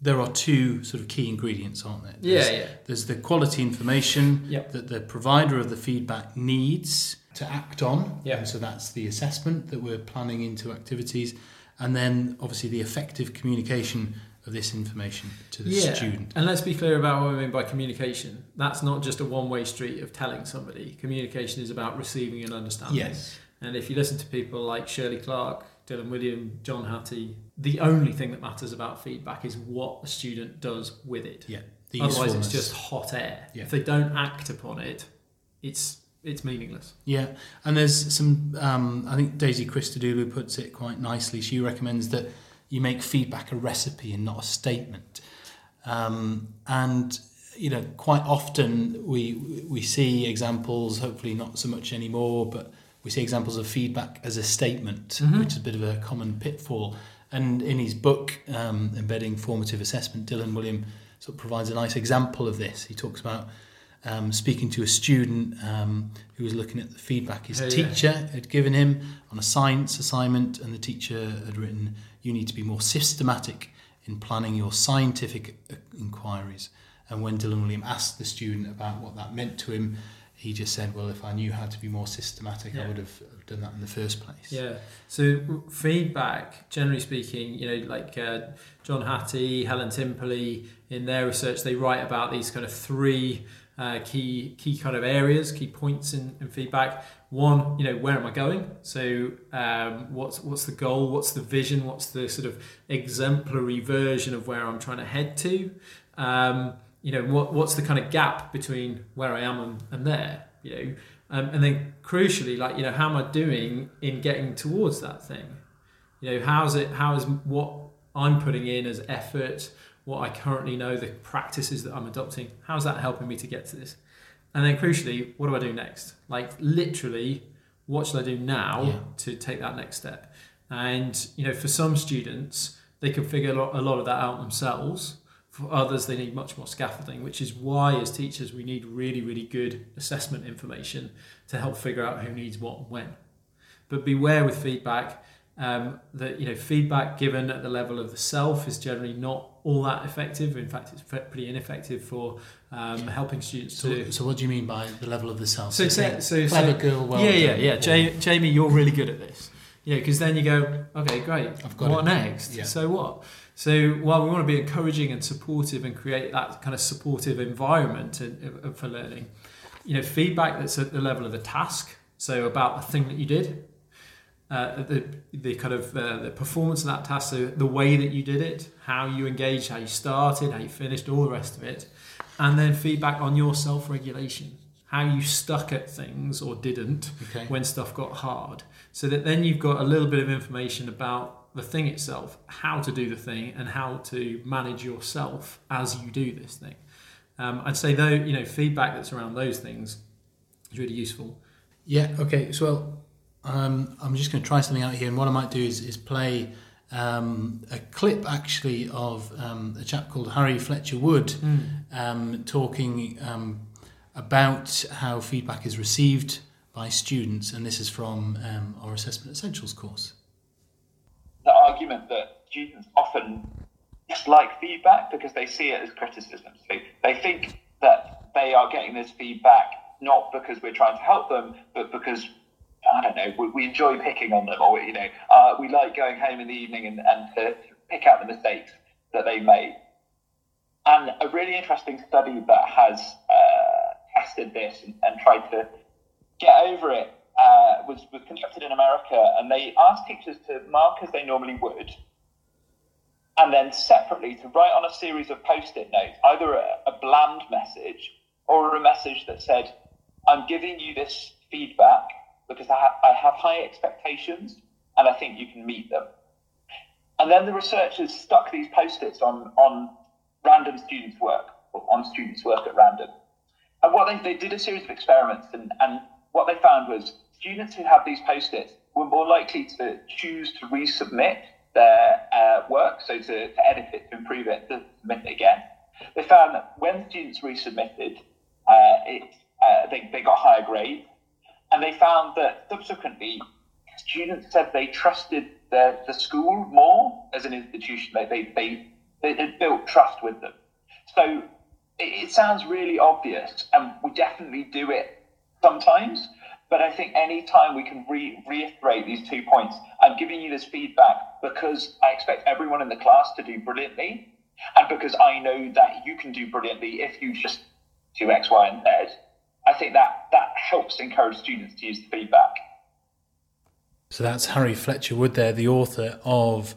There 0.00 0.20
are 0.20 0.30
two 0.30 0.84
sort 0.84 1.00
of 1.00 1.08
key 1.08 1.28
ingredients, 1.28 1.84
aren't 1.84 2.04
there? 2.04 2.14
There's, 2.20 2.50
yeah, 2.50 2.56
yeah. 2.58 2.66
There's 2.84 3.06
the 3.06 3.14
quality 3.14 3.62
information 3.62 4.44
Yep. 4.48 4.72
that 4.72 4.88
the 4.88 5.00
provider 5.00 5.58
of 5.58 5.70
the 5.70 5.76
feedback 5.76 6.36
needs 6.36 7.16
to 7.34 7.50
act 7.50 7.82
on. 7.82 8.20
Yeah. 8.24 8.44
So 8.44 8.58
that's 8.58 8.92
the 8.92 9.06
assessment 9.06 9.68
that 9.68 9.82
we're 9.82 9.98
planning 9.98 10.42
into 10.42 10.72
activities. 10.72 11.34
And 11.78 11.96
then 11.96 12.36
obviously 12.40 12.70
the 12.70 12.80
effective 12.80 13.32
communication 13.32 14.14
of 14.46 14.52
this 14.52 14.74
information 14.74 15.30
to 15.52 15.62
the 15.62 15.70
yeah. 15.70 15.94
student. 15.94 16.32
And 16.36 16.44
let's 16.46 16.60
be 16.60 16.74
clear 16.74 16.98
about 16.98 17.22
what 17.22 17.32
we 17.32 17.38
mean 17.38 17.50
by 17.50 17.62
communication. 17.62 18.44
That's 18.56 18.82
not 18.82 19.02
just 19.02 19.20
a 19.20 19.24
one 19.24 19.48
way 19.48 19.64
street 19.64 20.02
of 20.02 20.12
telling 20.12 20.44
somebody. 20.44 20.96
Communication 21.00 21.62
is 21.62 21.70
about 21.70 21.96
receiving 21.96 22.44
and 22.44 22.52
understanding. 22.52 22.98
Yes. 22.98 23.38
And 23.60 23.74
if 23.74 23.88
you 23.88 23.96
listen 23.96 24.18
to 24.18 24.26
people 24.26 24.62
like 24.62 24.86
Shirley 24.86 25.16
Clarke, 25.16 25.64
Dylan 25.86 26.08
Wiliam, 26.08 26.62
John 26.62 26.84
Hattie, 26.84 27.36
the 27.58 27.80
only 27.80 28.12
thing 28.12 28.30
that 28.30 28.40
matters 28.40 28.72
about 28.72 29.02
feedback 29.02 29.44
is 29.44 29.56
what 29.56 30.02
the 30.02 30.08
student 30.08 30.60
does 30.60 31.00
with 31.04 31.26
it. 31.26 31.44
Yeah. 31.48 31.60
The 31.90 32.00
Otherwise, 32.00 32.34
it's 32.34 32.48
just 32.48 32.72
hot 32.72 33.12
air. 33.14 33.46
Yeah. 33.54 33.64
If 33.64 33.70
they 33.70 33.82
don't 33.82 34.16
act 34.16 34.50
upon 34.50 34.80
it, 34.80 35.04
it's 35.62 35.98
it's 36.24 36.42
meaningless. 36.42 36.94
Yeah, 37.04 37.28
and 37.64 37.76
there's 37.76 38.12
some. 38.12 38.56
Um, 38.58 39.06
I 39.08 39.14
think 39.14 39.38
Daisy 39.38 39.66
Christodoulou 39.66 40.32
puts 40.32 40.58
it 40.58 40.72
quite 40.72 40.98
nicely. 40.98 41.40
She 41.40 41.60
recommends 41.60 42.08
that 42.08 42.26
you 42.68 42.80
make 42.80 43.02
feedback 43.02 43.52
a 43.52 43.56
recipe 43.56 44.12
and 44.12 44.24
not 44.24 44.42
a 44.42 44.46
statement. 44.46 45.20
Um, 45.86 46.54
and 46.66 47.18
you 47.56 47.70
know, 47.70 47.84
quite 47.96 48.22
often 48.22 49.06
we 49.06 49.64
we 49.68 49.82
see 49.82 50.26
examples. 50.26 50.98
Hopefully, 50.98 51.34
not 51.34 51.58
so 51.58 51.68
much 51.68 51.92
anymore, 51.92 52.46
but 52.46 52.72
we 53.04 53.10
see 53.10 53.22
examples 53.22 53.56
of 53.56 53.66
feedback 53.66 54.18
as 54.24 54.36
a 54.36 54.42
statement, 54.42 55.20
Mhm. 55.22 55.38
which 55.38 55.52
is 55.52 55.58
a 55.58 55.60
bit 55.60 55.74
of 55.76 55.82
a 55.82 55.96
common 55.98 56.40
pitfall. 56.40 56.96
And 57.30 57.62
in 57.62 57.78
his 57.78 57.94
book, 57.94 58.40
um, 58.48 58.90
Embedding 58.96 59.36
Formative 59.36 59.80
Assessment, 59.80 60.28
Dylan 60.28 60.52
Wiliam 60.52 60.84
sort 61.20 61.34
of 61.34 61.38
provides 61.38 61.70
a 61.70 61.74
nice 61.74 61.96
example 61.96 62.48
of 62.48 62.58
this. 62.58 62.84
He 62.84 62.94
talks 62.94 63.20
about 63.20 63.48
um, 64.06 64.32
speaking 64.32 64.68
to 64.68 64.82
a 64.82 64.86
student 64.86 65.54
um, 65.64 66.10
who 66.34 66.44
was 66.44 66.52
looking 66.54 66.78
at 66.78 66.90
the 66.92 66.98
feedback 66.98 67.46
his 67.46 67.58
Yeah, 67.60 67.68
yeah. 67.68 67.88
teacher 67.88 68.12
had 68.12 68.50
given 68.50 68.74
him 68.74 69.00
on 69.32 69.38
a 69.38 69.42
science 69.42 69.98
assignment, 69.98 70.58
and 70.58 70.74
the 70.74 70.78
teacher 70.78 71.30
had 71.46 71.56
written, 71.56 71.94
You 72.20 72.34
need 72.34 72.46
to 72.48 72.54
be 72.54 72.62
more 72.62 72.82
systematic 72.82 73.70
in 74.04 74.20
planning 74.20 74.56
your 74.56 74.72
scientific 74.72 75.58
inquiries. 75.98 76.68
And 77.08 77.22
when 77.22 77.38
Dylan 77.38 77.66
Wiliam 77.66 77.82
asked 77.84 78.18
the 78.18 78.26
student 78.26 78.66
about 78.66 79.00
what 79.00 79.16
that 79.16 79.34
meant 79.34 79.58
to 79.60 79.72
him, 79.72 79.96
he 80.44 80.52
just 80.52 80.74
said, 80.74 80.94
Well, 80.94 81.08
if 81.08 81.24
I 81.24 81.32
knew 81.32 81.52
how 81.52 81.64
to 81.64 81.80
be 81.80 81.88
more 81.88 82.06
systematic, 82.06 82.76
I 82.76 82.86
would 82.86 82.98
have 82.98 83.22
done 83.46 83.62
that 83.62 83.72
in 83.72 83.80
the 83.80 83.86
first 83.86 84.20
place. 84.20 84.52
Yeah. 84.52 84.74
So 85.08 85.64
feedback, 85.70 86.68
generally 86.68 87.00
speaking, 87.00 87.54
you 87.54 87.66
know, 87.66 87.86
like 87.86 88.18
uh, 88.18 88.40
John 88.82 89.00
Hattie, 89.00 89.64
Helen 89.64 89.88
Timperley, 89.88 90.66
in 90.90 91.06
their 91.06 91.24
research, 91.26 91.62
they 91.62 91.74
write 91.74 92.04
about 92.04 92.30
these 92.30 92.50
kind 92.50 92.64
of 92.64 92.70
three 92.70 93.46
uh, 93.78 94.00
key 94.04 94.54
key 94.58 94.76
kind 94.76 94.94
of 94.94 95.02
areas, 95.02 95.50
key 95.50 95.66
points 95.66 96.12
in, 96.12 96.36
in 96.42 96.48
feedback. 96.48 97.06
One, 97.30 97.78
you 97.78 97.84
know, 97.86 97.96
where 97.96 98.14
am 98.14 98.26
I 98.26 98.30
going? 98.30 98.70
So, 98.82 99.32
um, 99.50 100.12
what's 100.12 100.40
what's 100.40 100.66
the 100.66 100.72
goal? 100.72 101.10
What's 101.10 101.32
the 101.32 101.40
vision? 101.40 101.86
What's 101.86 102.10
the 102.10 102.28
sort 102.28 102.46
of 102.46 102.62
exemplary 102.90 103.80
version 103.80 104.34
of 104.34 104.46
where 104.46 104.64
I'm 104.64 104.78
trying 104.78 104.98
to 104.98 105.06
head 105.06 105.38
to? 105.38 105.70
Um, 106.18 106.74
you 107.04 107.12
know, 107.12 107.22
what 107.34 107.52
what's 107.52 107.74
the 107.74 107.82
kind 107.82 107.98
of 107.98 108.10
gap 108.10 108.50
between 108.50 109.04
where 109.14 109.32
I 109.34 109.40
am 109.40 109.60
and, 109.60 109.82
and 109.92 110.06
there? 110.06 110.46
You 110.62 110.70
know, 110.74 110.94
um, 111.28 111.44
and 111.50 111.62
then 111.62 111.94
crucially, 112.02 112.56
like 112.56 112.76
you 112.78 112.82
know, 112.82 112.92
how 112.92 113.10
am 113.10 113.16
I 113.16 113.30
doing 113.30 113.90
in 114.00 114.22
getting 114.22 114.54
towards 114.54 115.02
that 115.02 115.22
thing? 115.22 115.46
You 116.20 116.26
know, 116.40 116.46
how's 116.46 116.74
it? 116.74 116.88
How 116.88 117.14
is 117.14 117.24
what 117.26 117.74
I'm 118.14 118.40
putting 118.40 118.66
in 118.66 118.86
as 118.86 119.02
effort? 119.06 119.70
What 120.06 120.20
I 120.20 120.30
currently 120.34 120.76
know, 120.76 120.96
the 120.96 121.08
practices 121.08 121.82
that 121.84 121.94
I'm 121.94 122.06
adopting, 122.06 122.50
how's 122.66 122.84
that 122.84 122.98
helping 123.00 123.28
me 123.28 123.36
to 123.36 123.46
get 123.46 123.66
to 123.66 123.76
this? 123.76 123.96
And 124.54 124.64
then 124.64 124.76
crucially, 124.78 125.34
what 125.36 125.48
do 125.48 125.56
I 125.56 125.58
do 125.58 125.72
next? 125.74 126.14
Like 126.28 126.52
literally, 126.58 127.42
what 127.86 128.06
should 128.06 128.20
I 128.20 128.22
do 128.22 128.38
now 128.38 128.82
Yeah. 128.82 128.98
to 129.18 129.36
take 129.36 129.60
that 129.60 129.76
next 129.76 129.96
step? 129.98 130.32
And 130.70 131.14
you 131.36 131.44
know, 131.46 131.52
for 131.52 131.68
some 131.68 131.96
students, 131.96 132.78
they 133.00 133.10
can 133.10 133.24
figure 133.24 133.50
a 133.50 133.54
lot, 133.54 133.74
a 133.74 133.82
lot 133.82 133.98
of 133.98 134.06
that 134.06 134.22
out 134.22 134.38
themselves. 134.40 135.18
For 135.54 135.72
others, 135.72 136.06
they 136.06 136.16
need 136.16 136.34
much 136.34 136.58
more 136.58 136.66
scaffolding, 136.66 137.22
which 137.22 137.40
is 137.40 137.54
why, 137.54 137.94
as 137.94 138.10
teachers, 138.10 138.52
we 138.52 138.64
need 138.64 138.84
really, 138.86 139.20
really 139.20 139.44
good 139.44 139.86
assessment 139.96 140.44
information 140.46 141.12
to 141.46 141.60
help 141.60 141.76
figure 141.76 142.04
out 142.04 142.24
who 142.24 142.32
needs 142.34 142.58
what 142.58 142.78
and 142.78 142.90
when. 142.90 143.10
But 143.88 144.04
beware 144.04 144.44
with 144.44 144.60
feedback 144.60 145.24
um, 145.56 146.00
that 146.14 146.40
you 146.40 146.46
know 146.48 146.56
feedback 146.56 147.18
given 147.18 147.52
at 147.52 147.62
the 147.62 147.68
level 147.68 148.00
of 148.00 148.10
the 148.10 148.16
self 148.16 148.66
is 148.66 148.78
generally 148.80 149.12
not 149.12 149.48
all 149.62 149.84
that 149.84 150.04
effective. 150.04 150.56
In 150.56 150.66
fact, 150.66 150.90
it's 150.92 151.02
pretty 151.02 151.48
ineffective 151.48 152.02
for 152.02 152.40
um, 152.72 153.06
helping 153.06 153.40
students 153.40 153.76
So, 153.76 153.90
to. 153.90 154.10
so 154.10 154.24
what 154.24 154.38
do 154.38 154.42
you 154.42 154.48
mean 154.48 154.66
by 154.66 154.88
the 155.00 155.06
level 155.06 155.30
of 155.30 155.38
the 155.38 155.46
self? 155.46 155.72
So, 155.72 155.86
so, 155.88 156.18
so, 156.18 156.48
clever 156.48 156.72
so 156.72 156.78
girl, 156.78 157.06
well 157.06 157.24
yeah, 157.24 157.30
yeah, 157.30 157.54
yeah. 157.54 157.74
or- 157.92 157.96
Ja- 157.96 158.18
Jamie, 158.18 158.48
you're 158.48 158.70
really 158.70 158.90
good 158.90 159.08
at 159.08 159.20
this. 159.20 159.50
Yeah, 159.84 159.96
because 159.98 160.18
then 160.18 160.34
you 160.34 160.42
go, 160.42 160.86
okay, 160.96 161.20
great. 161.20 161.46
I've 161.64 161.76
got 161.76 161.90
what 161.90 162.00
it. 162.00 162.04
next? 162.06 162.54
Yeah. 162.56 162.64
So 162.64 162.88
what? 162.88 163.22
So 163.54 163.90
while 163.94 164.24
we 164.24 164.30
want 164.30 164.42
to 164.42 164.46
be 164.52 164.60
encouraging 164.60 165.12
and 165.12 165.24
supportive 165.24 165.84
and 165.84 165.94
create 165.94 166.32
that 166.32 166.60
kind 166.60 166.74
of 166.74 166.80
supportive 166.80 167.38
environment 167.38 168.20
for 168.74 168.88
learning, 168.88 169.26
you 169.84 169.94
know, 169.94 170.02
feedback 170.02 170.58
that's 170.58 170.78
at 170.78 170.92
the 170.92 171.00
level 171.00 171.24
of 171.24 171.32
the 171.32 171.38
task. 171.38 171.96
So 172.18 172.46
about 172.46 172.76
the 172.80 172.90
thing 172.92 173.06
that 173.08 173.16
you 173.16 173.26
did, 173.26 173.68
uh, 174.50 174.82
the 174.82 175.04
the 175.32 175.54
kind 175.54 175.72
of 175.74 175.96
uh, 175.96 176.18
the 176.18 176.30
performance 176.30 176.80
of 176.80 176.86
that 176.86 177.04
task, 177.04 177.30
so 177.30 177.46
the 177.46 177.66
way 177.66 177.96
that 177.96 178.10
you 178.12 178.22
did 178.22 178.40
it, 178.40 178.68
how 178.84 179.06
you 179.06 179.26
engaged, 179.26 179.68
how 179.68 179.76
you 179.78 179.86
started, 179.86 180.50
how 180.52 180.58
you 180.58 180.68
finished, 180.68 181.08
all 181.08 181.24
the 181.24 181.30
rest 181.30 181.56
of 181.56 181.62
it, 181.64 181.86
and 182.38 182.58
then 182.58 182.74
feedback 182.74 183.20
on 183.20 183.36
your 183.36 183.54
self 183.54 183.88
regulation, 183.88 184.58
how 184.86 185.02
you 185.02 185.22
stuck 185.22 185.72
at 185.72 185.88
things 185.90 186.42
or 186.42 186.54
didn't 186.54 187.10
Okay. 187.30 187.46
when 187.46 187.64
stuff 187.64 187.94
got 187.94 188.12
hard, 188.18 188.62
so 188.92 189.06
that 189.08 189.24
then 189.24 189.44
you've 189.44 189.58
got 189.58 189.80
a 189.80 189.84
little 189.84 190.08
bit 190.08 190.20
of 190.20 190.28
information 190.30 190.88
about 190.88 191.43
the 191.54 191.62
thing 191.62 191.86
itself, 191.86 192.38
how 192.46 192.80
to 192.80 192.90
do 192.90 193.08
the 193.08 193.16
thing, 193.16 193.54
and 193.56 193.68
how 193.68 193.98
to 193.98 194.40
manage 194.44 194.84
yourself 194.84 195.60
as 195.70 196.02
you 196.02 196.10
do 196.10 196.32
this 196.32 196.56
thing. 196.56 196.74
Um, 197.38 197.62
I'd 197.64 197.76
say 197.76 197.94
though, 197.94 198.08
you 198.08 198.32
know, 198.32 198.44
feedback 198.44 198.94
that's 198.94 199.12
around 199.12 199.34
those 199.34 199.58
things 199.58 199.98
is 200.72 200.78
really 200.78 200.94
useful. 200.94 201.40
Yeah, 201.86 202.14
okay. 202.18 202.52
So, 202.52 202.64
well, 202.64 203.04
um, 203.44 203.96
I'm 204.02 204.14
just 204.16 204.32
going 204.32 204.42
to 204.42 204.48
try 204.48 204.60
something 204.60 204.82
out 204.82 204.94
here, 204.94 205.08
and 205.08 205.16
what 205.16 205.28
I 205.28 205.30
might 205.30 205.50
do 205.50 205.62
is, 205.62 205.84
is 205.84 205.96
play 205.96 206.52
um, 206.90 207.62
a 207.70 207.78
clip 207.78 208.24
actually 208.30 208.88
of 208.90 209.32
um, 209.40 209.76
a 209.80 209.84
chap 209.84 210.08
called 210.08 210.32
Harry 210.32 210.58
Fletcher 210.58 210.98
Wood 210.98 211.34
um, 211.92 212.44
talking 212.44 213.18
um, 213.20 213.60
about 214.14 214.84
how 214.90 215.20
feedback 215.20 215.66
is 215.66 215.78
received 215.78 216.38
by 216.72 216.88
students, 216.88 217.52
and 217.52 217.64
this 217.64 217.80
is 217.80 217.88
from 217.88 218.38
um, 218.44 218.74
our 218.82 218.94
Assessment 218.94 219.36
Essentials 219.36 219.72
course. 219.72 220.14
Argument 221.64 222.08
that 222.08 222.42
students 222.48 222.86
often 222.96 223.46
dislike 224.08 224.60
feedback 224.60 225.10
because 225.10 225.32
they 225.32 225.46
see 225.46 225.70
it 225.70 225.82
as 225.82 225.90
criticism. 225.90 226.52
So 226.68 226.76
they 227.02 227.14
think 227.14 227.60
that 227.80 228.30
they 228.34 228.54
are 228.54 228.70
getting 228.70 228.94
this 228.94 229.10
feedback 229.10 229.66
not 230.00 230.32
because 230.32 230.62
we're 230.62 230.72
trying 230.72 230.96
to 230.98 231.02
help 231.02 231.28
them, 231.28 231.54
but 231.74 231.90
because 231.90 232.28
I 232.92 233.00
don't 233.00 233.16
know, 233.16 233.32
we, 233.38 233.48
we 233.50 233.64
enjoy 233.64 233.98
picking 233.98 234.32
on 234.32 234.46
them, 234.46 234.60
or 234.60 234.78
you 234.78 234.92
know, 234.92 235.06
uh, 235.30 235.54
we 235.58 235.68
like 235.68 235.96
going 235.96 236.18
home 236.20 236.40
in 236.40 236.48
the 236.48 236.54
evening 236.54 236.86
and, 236.86 237.00
and 237.00 237.28
to 237.36 237.54
pick 237.88 238.06
out 238.06 238.20
the 238.20 238.26
mistakes 238.26 238.70
that 239.12 239.24
they 239.24 239.40
made. 239.40 239.76
And 240.86 241.12
a 241.20 241.28
really 241.28 241.56
interesting 241.56 242.02
study 242.06 242.44
that 242.46 242.68
has 242.68 243.00
uh, 243.30 243.94
tested 244.14 244.52
this 244.52 244.82
and, 244.84 244.94
and, 245.02 245.18
tried 245.18 245.48
to 245.50 245.66
get 246.38 246.54
over 246.66 246.90
it 246.90 247.10
uh, 247.38 247.82
was, 247.86 248.06
was 248.12 248.22
conducted 248.26 248.62
in 248.62 248.72
America, 248.72 249.34
and 249.38 249.50
they 249.50 249.74
asked 249.78 250.06
teachers 250.06 250.36
to 250.46 250.60
mark 250.68 250.98
as 251.02 251.10
they 251.10 251.24
normally 251.24 251.56
would, 251.60 251.90
and 253.38 253.52
then 253.52 253.72
separately 253.72 254.34
to 254.36 254.48
write 254.48 254.72
on 254.72 254.84
a 254.84 254.92
series 254.92 255.30
of 255.30 255.42
post-it 255.44 255.90
notes 255.92 256.18
either 256.24 256.54
a, 256.54 256.76
a 256.86 256.92
bland 257.00 257.42
message 257.50 258.12
or 258.46 258.76
a 258.76 258.80
message 258.80 259.24
that 259.26 259.42
said, 259.42 259.72
"I'm 260.28 260.46
giving 260.46 260.78
you 260.78 260.94
this 260.94 261.32
feedback 261.50 262.04
because 262.48 262.68
I, 262.70 262.74
ha- 262.74 262.98
I 263.02 263.12
have 263.12 263.34
high 263.34 263.62
expectations, 263.62 264.56
and 264.96 265.08
I 265.08 265.12
think 265.12 265.38
you 265.38 265.46
can 265.46 265.66
meet 265.66 265.90
them." 265.90 266.04
And 267.18 267.30
then 267.30 267.46
the 267.46 267.52
researchers 267.52 268.12
stuck 268.12 268.50
these 268.50 268.68
post-its 268.68 269.22
on 269.22 269.52
on 269.56 269.90
random 270.44 270.78
students' 270.78 271.18
work, 271.20 271.48
or 271.72 271.84
on 271.90 272.04
students' 272.04 272.44
work 272.44 272.66
at 272.66 272.74
random. 272.76 273.08
And 273.82 273.92
what 273.92 274.06
they, 274.06 274.18
they 274.32 274.38
did 274.38 274.52
a 274.52 274.58
series 274.58 274.84
of 274.84 274.90
experiments, 274.90 275.48
and, 275.52 275.72
and 275.80 276.00
what 276.32 276.46
they 276.46 276.54
found 276.62 276.88
was 276.88 277.12
students 277.44 277.74
who 277.74 277.84
have 277.84 278.00
these 278.06 278.20
post-its 278.26 278.72
were 278.94 279.04
more 279.04 279.26
likely 279.26 279.66
to 279.66 279.98
choose 280.08 280.50
to 280.54 280.66
resubmit 280.68 281.36
their 281.74 282.20
uh, 282.32 282.62
work, 282.70 283.00
so 283.06 283.18
to, 283.18 283.52
to, 283.52 283.66
edit 283.66 283.86
it, 283.92 284.10
to 284.10 284.16
improve 284.16 284.46
it, 284.46 284.66
to 284.68 284.80
submit 285.00 285.18
it 285.26 285.32
again. 285.32 285.58
They 286.16 286.22
found 286.22 286.54
that 286.54 286.72
when 286.78 287.04
students 287.10 287.40
resubmitted, 287.40 288.16
uh, 288.66 288.96
it, 289.06 289.22
uh, 289.62 289.90
they, 289.90 290.08
they 290.10 290.22
got 290.22 290.38
higher 290.38 290.64
grades, 290.64 291.06
and 291.70 291.82
they 291.82 291.92
found 291.98 292.34
that 292.36 292.66
subsequently 292.70 293.42
students 293.98 294.50
said 294.50 294.70
they 294.72 294.86
trusted 294.86 295.44
the, 295.70 295.98
the 296.06 296.14
school 296.14 296.64
more 296.72 297.26
as 297.34 297.44
an 297.44 297.52
institution. 297.52 298.12
They, 298.14 298.24
they, 298.24 298.88
they, 299.22 299.34
they, 299.34 299.54
built 299.58 299.86
trust 299.86 300.22
with 300.22 300.40
them. 300.40 300.52
So 301.14 301.42
it, 301.98 302.24
it 302.24 302.30
sounds 302.30 302.64
really 302.64 302.98
obvious, 302.98 303.66
and 303.74 303.92
we 304.02 304.12
definitely 304.12 304.64
do 304.72 304.90
it 304.90 305.22
sometimes. 305.62 306.28
But 306.70 306.80
I 306.80 306.90
think 306.90 307.12
any 307.14 307.42
time 307.42 307.76
we 307.76 307.84
can 307.84 308.04
re- 308.08 308.42
reiterate 308.48 309.06
these 309.06 309.28
two 309.28 309.42
points, 309.42 309.76
I'm 310.02 310.16
giving 310.16 310.40
you 310.40 310.50
this 310.50 310.64
feedback 310.64 311.16
because 311.42 311.96
I 312.02 312.12
expect 312.12 312.48
everyone 312.48 312.82
in 312.82 312.88
the 312.88 312.96
class 312.96 313.30
to 313.36 313.42
do 313.42 313.60
brilliantly, 313.60 314.32
and 314.76 314.88
because 314.88 315.14
I 315.14 315.38
know 315.40 315.72
that 315.74 316.02
you 316.06 316.16
can 316.16 316.32
do 316.32 316.50
brilliantly 316.50 317.02
if 317.02 317.20
you 317.20 317.34
just 317.34 317.60
do 318.18 318.30
X, 318.30 318.50
Y, 318.50 318.68
and 318.68 318.82
Z. 318.82 319.14
I 319.66 319.74
think 319.74 319.92
that 319.94 320.26
that 320.32 320.52
helps 320.56 321.00
encourage 321.00 321.38
students 321.38 321.80
to 321.80 321.86
use 321.86 321.98
the 321.98 322.08
feedback. 322.08 322.50
So 324.10 324.22
that's 324.22 324.46
Harry 324.46 324.74
Fletcher 324.74 325.14
Wood 325.14 325.34
there, 325.34 325.52
the 325.52 325.68
author 325.68 326.20
of 326.24 326.74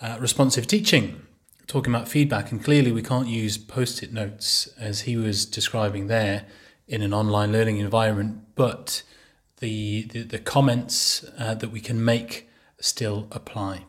uh, 0.00 0.16
Responsive 0.20 0.66
Teaching, 0.66 1.22
talking 1.66 1.94
about 1.94 2.08
feedback. 2.08 2.50
And 2.50 2.62
clearly, 2.62 2.92
we 2.92 3.02
can't 3.02 3.28
use 3.28 3.58
post 3.58 4.02
it 4.02 4.12
notes 4.12 4.68
as 4.78 5.02
he 5.02 5.16
was 5.16 5.44
describing 5.44 6.06
there 6.06 6.46
in 6.88 7.02
an 7.02 7.12
online 7.12 7.52
learning 7.52 7.78
environment, 7.78 8.40
but 8.54 9.02
the, 9.62 10.02
the, 10.10 10.22
the 10.22 10.38
comments 10.40 11.24
uh, 11.38 11.54
that 11.54 11.70
we 11.70 11.80
can 11.80 12.04
make 12.04 12.48
still 12.80 13.28
apply. 13.30 13.84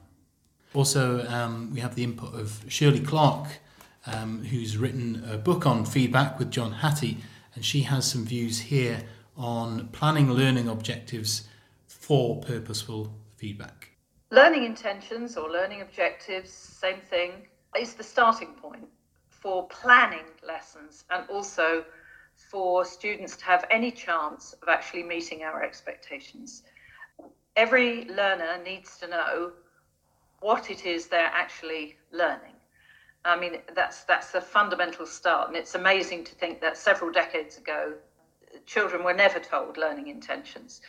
Also, 0.74 1.28
um, 1.28 1.72
we 1.74 1.80
have 1.80 1.96
the 1.96 2.04
input 2.04 2.34
of 2.36 2.64
Shirley 2.68 3.00
Clarke, 3.00 3.60
um, 4.06 4.44
who's 4.46 4.78
written 4.78 5.24
a 5.30 5.38
book 5.38 5.66
on 5.66 5.84
feedback 5.84 6.38
with 6.38 6.52
John 6.52 6.72
Hattie, 6.72 7.18
and 7.56 7.66
she 7.66 7.82
has 7.82 8.10
some 8.10 8.24
views 8.24 8.60
here 8.60 9.02
on 9.36 9.88
planning 9.88 10.32
learning 10.32 10.70
objectives 10.70 11.48
for 11.88 12.40
purposeful 12.42 13.12
feedback? 13.36 13.90
Learning 14.30 14.66
intentions 14.66 15.38
or 15.38 15.50
learning 15.50 15.82
objectives, 15.82 16.52
same 16.52 17.00
thing, 17.00 17.48
is 17.80 17.96
the 17.96 18.04
starting 18.04 18.54
point 18.54 18.88
for 19.30 19.68
planning 19.70 20.26
lessons 20.48 21.04
and 21.10 21.28
also 21.30 21.84
for 22.50 22.86
students 22.86 23.36
to 23.38 23.46
have 23.46 23.66
any 23.72 23.92
chance 23.92 24.54
of 24.62 24.70
actually 24.70 25.04
meeting 25.04 25.44
our 25.44 25.64
expectations. 25.64 26.64
Every 27.56 28.06
learner 28.06 28.62
needs 28.64 28.98
to 29.00 29.08
know 29.08 29.52
what 30.40 30.70
it 30.70 30.86
is 30.86 31.08
they're 31.08 31.32
actually 31.34 31.98
learning. 32.12 32.54
I 33.26 33.40
mean, 33.40 33.60
that's 33.74 34.04
that's 34.04 34.34
a 34.36 34.42
fundamental 34.42 35.06
start, 35.06 35.48
and 35.48 35.56
it's 35.56 35.76
amazing 35.76 36.26
to 36.26 36.36
think 36.36 36.60
that 36.62 36.78
several 36.78 37.12
decades 37.12 37.58
ago, 37.58 37.94
children 38.66 39.04
were 39.04 39.14
never 39.14 39.40
told 39.40 39.78
learning 39.78 40.08
intentions. 40.08 40.82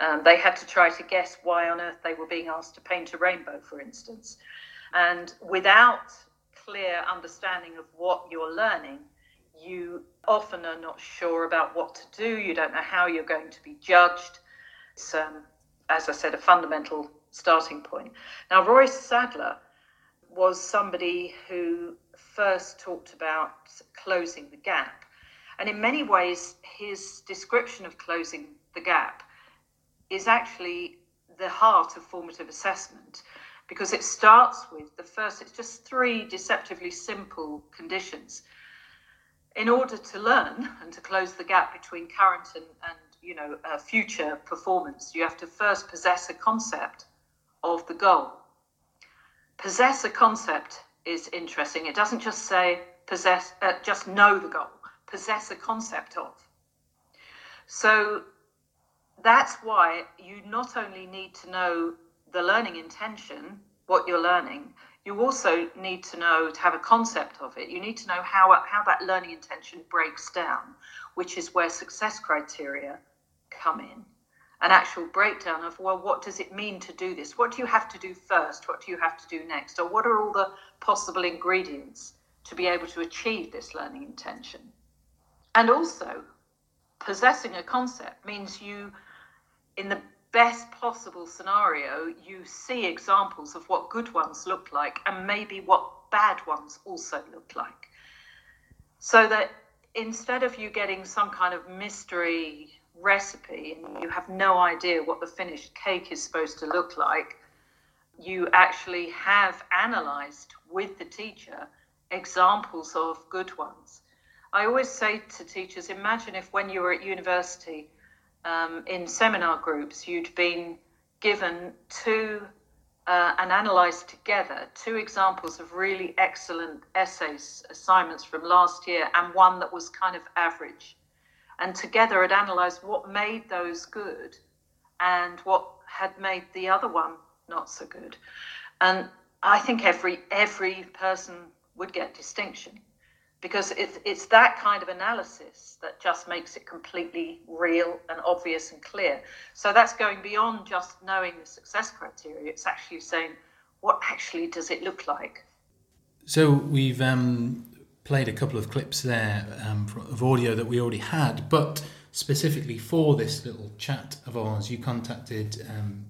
Um, 0.00 0.22
they 0.24 0.36
had 0.36 0.56
to 0.56 0.66
try 0.66 0.88
to 0.88 1.02
guess 1.02 1.36
why 1.42 1.68
on 1.68 1.80
earth 1.80 1.98
they 2.02 2.14
were 2.14 2.26
being 2.26 2.48
asked 2.48 2.74
to 2.76 2.80
paint 2.80 3.12
a 3.12 3.18
rainbow, 3.18 3.60
for 3.60 3.80
instance. 3.80 4.38
And 4.94 5.34
without 5.46 6.12
clear 6.64 7.04
understanding 7.12 7.76
of 7.78 7.84
what 7.96 8.24
you're 8.30 8.54
learning, 8.54 9.00
you 9.58 10.02
often 10.26 10.64
are 10.64 10.80
not 10.80 11.00
sure 11.00 11.44
about 11.44 11.74
what 11.76 11.94
to 11.94 12.02
do. 12.16 12.38
You 12.38 12.54
don't 12.54 12.72
know 12.72 12.82
how 12.82 13.06
you're 13.06 13.24
going 13.24 13.50
to 13.50 13.62
be 13.62 13.76
judged. 13.80 14.38
It's, 14.94 15.14
um, 15.14 15.42
as 15.88 16.08
I 16.08 16.12
said, 16.12 16.34
a 16.34 16.38
fundamental 16.38 17.10
starting 17.30 17.80
point. 17.80 18.12
Now, 18.50 18.64
Royce 18.66 18.92
Sadler 18.92 19.56
was 20.28 20.60
somebody 20.60 21.34
who 21.48 21.96
first 22.16 22.78
talked 22.78 23.12
about 23.12 23.52
closing 24.02 24.48
the 24.50 24.56
gap. 24.56 25.04
And 25.58 25.68
in 25.68 25.80
many 25.80 26.02
ways, 26.02 26.56
his 26.78 27.22
description 27.26 27.84
of 27.84 27.98
closing 27.98 28.46
the 28.74 28.80
gap 28.80 29.22
is 30.10 30.26
actually 30.26 30.98
the 31.38 31.48
heart 31.48 31.96
of 31.96 32.02
formative 32.02 32.48
assessment 32.48 33.22
because 33.68 33.92
it 33.92 34.02
starts 34.02 34.66
with 34.72 34.94
the 34.96 35.02
first, 35.02 35.40
it's 35.40 35.52
just 35.52 35.84
three 35.84 36.26
deceptively 36.28 36.90
simple 36.90 37.62
conditions. 37.74 38.42
In 39.56 39.68
order 39.68 39.96
to 39.96 40.18
learn 40.18 40.68
and 40.82 40.92
to 40.92 41.00
close 41.00 41.34
the 41.34 41.44
gap 41.44 41.72
between 41.72 42.08
current 42.08 42.48
and, 42.54 42.64
and 42.88 42.98
you 43.20 43.34
know, 43.34 43.56
uh, 43.64 43.78
future 43.78 44.36
performance, 44.44 45.14
you 45.14 45.22
have 45.22 45.36
to 45.38 45.46
first 45.46 45.88
possess 45.88 46.28
a 46.30 46.34
concept 46.34 47.06
of 47.62 47.86
the 47.86 47.94
goal. 47.94 48.32
Possess 49.58 50.04
a 50.04 50.10
concept 50.10 50.80
is 51.04 51.28
interesting. 51.32 51.86
It 51.86 51.94
doesn't 51.94 52.20
just 52.20 52.46
say 52.46 52.80
possess, 53.06 53.52
uh, 53.62 53.74
just 53.82 54.08
know 54.08 54.38
the 54.38 54.48
goal, 54.48 54.70
possess 55.06 55.50
a 55.50 55.56
concept 55.56 56.16
of. 56.16 56.34
So 57.66 58.22
that's 59.22 59.56
why 59.62 60.04
you 60.18 60.42
not 60.46 60.76
only 60.76 61.06
need 61.06 61.34
to 61.36 61.50
know 61.50 61.94
the 62.32 62.42
learning 62.42 62.76
intention, 62.76 63.60
what 63.86 64.08
you're 64.08 64.22
learning, 64.22 64.74
you 65.04 65.20
also 65.20 65.68
need 65.76 66.04
to 66.04 66.16
know 66.16 66.50
to 66.50 66.60
have 66.60 66.74
a 66.74 66.78
concept 66.78 67.40
of 67.40 67.56
it. 67.58 67.68
You 67.68 67.80
need 67.80 67.96
to 67.98 68.06
know 68.06 68.22
how, 68.22 68.62
how 68.66 68.82
that 68.84 69.02
learning 69.02 69.32
intention 69.32 69.80
breaks 69.90 70.30
down, 70.30 70.74
which 71.14 71.36
is 71.36 71.54
where 71.54 71.68
success 71.68 72.20
criteria 72.20 72.98
come 73.50 73.80
in. 73.80 74.04
An 74.60 74.70
actual 74.70 75.06
breakdown 75.06 75.64
of, 75.64 75.78
well, 75.80 75.98
what 75.98 76.22
does 76.22 76.38
it 76.38 76.54
mean 76.54 76.78
to 76.80 76.92
do 76.92 77.16
this? 77.16 77.36
What 77.36 77.50
do 77.50 77.58
you 77.58 77.66
have 77.66 77.88
to 77.88 77.98
do 77.98 78.14
first? 78.14 78.68
What 78.68 78.80
do 78.84 78.92
you 78.92 78.98
have 78.98 79.18
to 79.18 79.26
do 79.26 79.44
next? 79.44 79.80
Or 79.80 79.88
what 79.88 80.06
are 80.06 80.20
all 80.20 80.32
the 80.32 80.52
possible 80.78 81.24
ingredients 81.24 82.14
to 82.44 82.54
be 82.54 82.68
able 82.68 82.86
to 82.86 83.00
achieve 83.00 83.50
this 83.50 83.74
learning 83.74 84.04
intention? 84.04 84.60
And 85.56 85.68
also, 85.68 86.22
possessing 87.00 87.56
a 87.56 87.62
concept 87.62 88.24
means 88.24 88.62
you 88.62 88.92
in 89.76 89.88
the 89.88 90.00
best 90.32 90.70
possible 90.70 91.26
scenario, 91.26 92.12
you 92.24 92.44
see 92.44 92.86
examples 92.86 93.54
of 93.54 93.68
what 93.68 93.90
good 93.90 94.12
ones 94.14 94.46
look 94.46 94.72
like 94.72 94.98
and 95.06 95.26
maybe 95.26 95.60
what 95.60 95.90
bad 96.10 96.38
ones 96.46 96.78
also 96.84 97.22
look 97.32 97.52
like. 97.54 97.88
So 98.98 99.28
that 99.28 99.50
instead 99.94 100.42
of 100.42 100.58
you 100.58 100.70
getting 100.70 101.04
some 101.04 101.30
kind 101.30 101.54
of 101.54 101.68
mystery 101.68 102.70
recipe 103.00 103.76
and 103.84 104.02
you 104.02 104.08
have 104.08 104.28
no 104.28 104.58
idea 104.58 105.02
what 105.02 105.20
the 105.20 105.26
finished 105.26 105.74
cake 105.74 106.12
is 106.12 106.22
supposed 106.22 106.58
to 106.60 106.66
look 106.66 106.96
like, 106.96 107.36
you 108.18 108.48
actually 108.52 109.10
have 109.10 109.62
analyzed 109.76 110.54
with 110.70 110.98
the 110.98 111.04
teacher 111.04 111.66
examples 112.10 112.94
of 112.94 113.18
good 113.28 113.56
ones. 113.58 114.02
I 114.52 114.66
always 114.66 114.88
say 114.88 115.22
to 115.36 115.44
teachers 115.44 115.88
imagine 115.88 116.34
if 116.34 116.52
when 116.52 116.68
you 116.68 116.80
were 116.82 116.92
at 116.92 117.02
university, 117.02 117.88
um, 118.44 118.84
in 118.86 119.06
seminar 119.06 119.58
groups, 119.58 120.06
you'd 120.08 120.34
been 120.34 120.78
given 121.20 121.72
two 121.88 122.42
uh, 123.06 123.34
and 123.38 123.50
analysed 123.50 124.08
together 124.08 124.68
two 124.74 124.96
examples 124.96 125.58
of 125.58 125.72
really 125.72 126.14
excellent 126.18 126.82
essays, 126.94 127.64
assignments 127.70 128.24
from 128.24 128.44
last 128.44 128.86
year, 128.86 129.08
and 129.14 129.34
one 129.34 129.58
that 129.58 129.72
was 129.72 129.88
kind 129.88 130.14
of 130.14 130.22
average. 130.36 130.96
And 131.58 131.74
together 131.74 132.22
had 132.22 132.32
analysed 132.32 132.84
what 132.84 133.10
made 133.10 133.48
those 133.48 133.86
good 133.86 134.36
and 135.00 135.38
what 135.40 135.66
had 135.86 136.18
made 136.18 136.44
the 136.54 136.68
other 136.68 136.88
one 136.88 137.14
not 137.48 137.68
so 137.68 137.86
good. 137.86 138.16
And 138.80 139.08
I 139.42 139.58
think 139.58 139.84
every 139.84 140.20
every 140.30 140.86
person 140.94 141.34
would 141.76 141.92
get 141.92 142.14
distinction. 142.14 142.80
Because 143.42 143.72
it's, 143.72 143.98
it's 144.04 144.24
that 144.26 144.58
kind 144.58 144.82
of 144.82 144.88
analysis 144.88 145.76
that 145.82 146.00
just 146.00 146.28
makes 146.28 146.56
it 146.56 146.64
completely 146.64 147.40
real 147.48 147.98
and 148.08 148.20
obvious 148.24 148.72
and 148.72 148.80
clear. 148.80 149.20
So 149.52 149.72
that's 149.72 149.94
going 149.94 150.22
beyond 150.22 150.64
just 150.64 151.02
knowing 151.04 151.32
the 151.38 151.44
success 151.44 151.90
criteria. 151.90 152.48
It's 152.48 152.66
actually 152.66 153.00
saying, 153.00 153.32
what 153.80 154.00
actually 154.08 154.46
does 154.46 154.70
it 154.70 154.82
look 154.84 155.08
like? 155.08 155.44
So 156.24 156.52
we've 156.52 157.02
um, 157.02 157.66
played 158.04 158.28
a 158.28 158.32
couple 158.32 158.58
of 158.58 158.70
clips 158.70 159.02
there 159.02 159.44
um, 159.66 159.86
of 160.08 160.22
audio 160.22 160.54
that 160.54 160.66
we 160.66 160.80
already 160.80 160.98
had, 160.98 161.48
but 161.48 161.84
specifically 162.12 162.78
for 162.78 163.16
this 163.16 163.44
little 163.44 163.72
chat 163.76 164.18
of 164.24 164.36
ours, 164.36 164.70
you 164.70 164.78
contacted 164.78 165.66
um, 165.68 166.04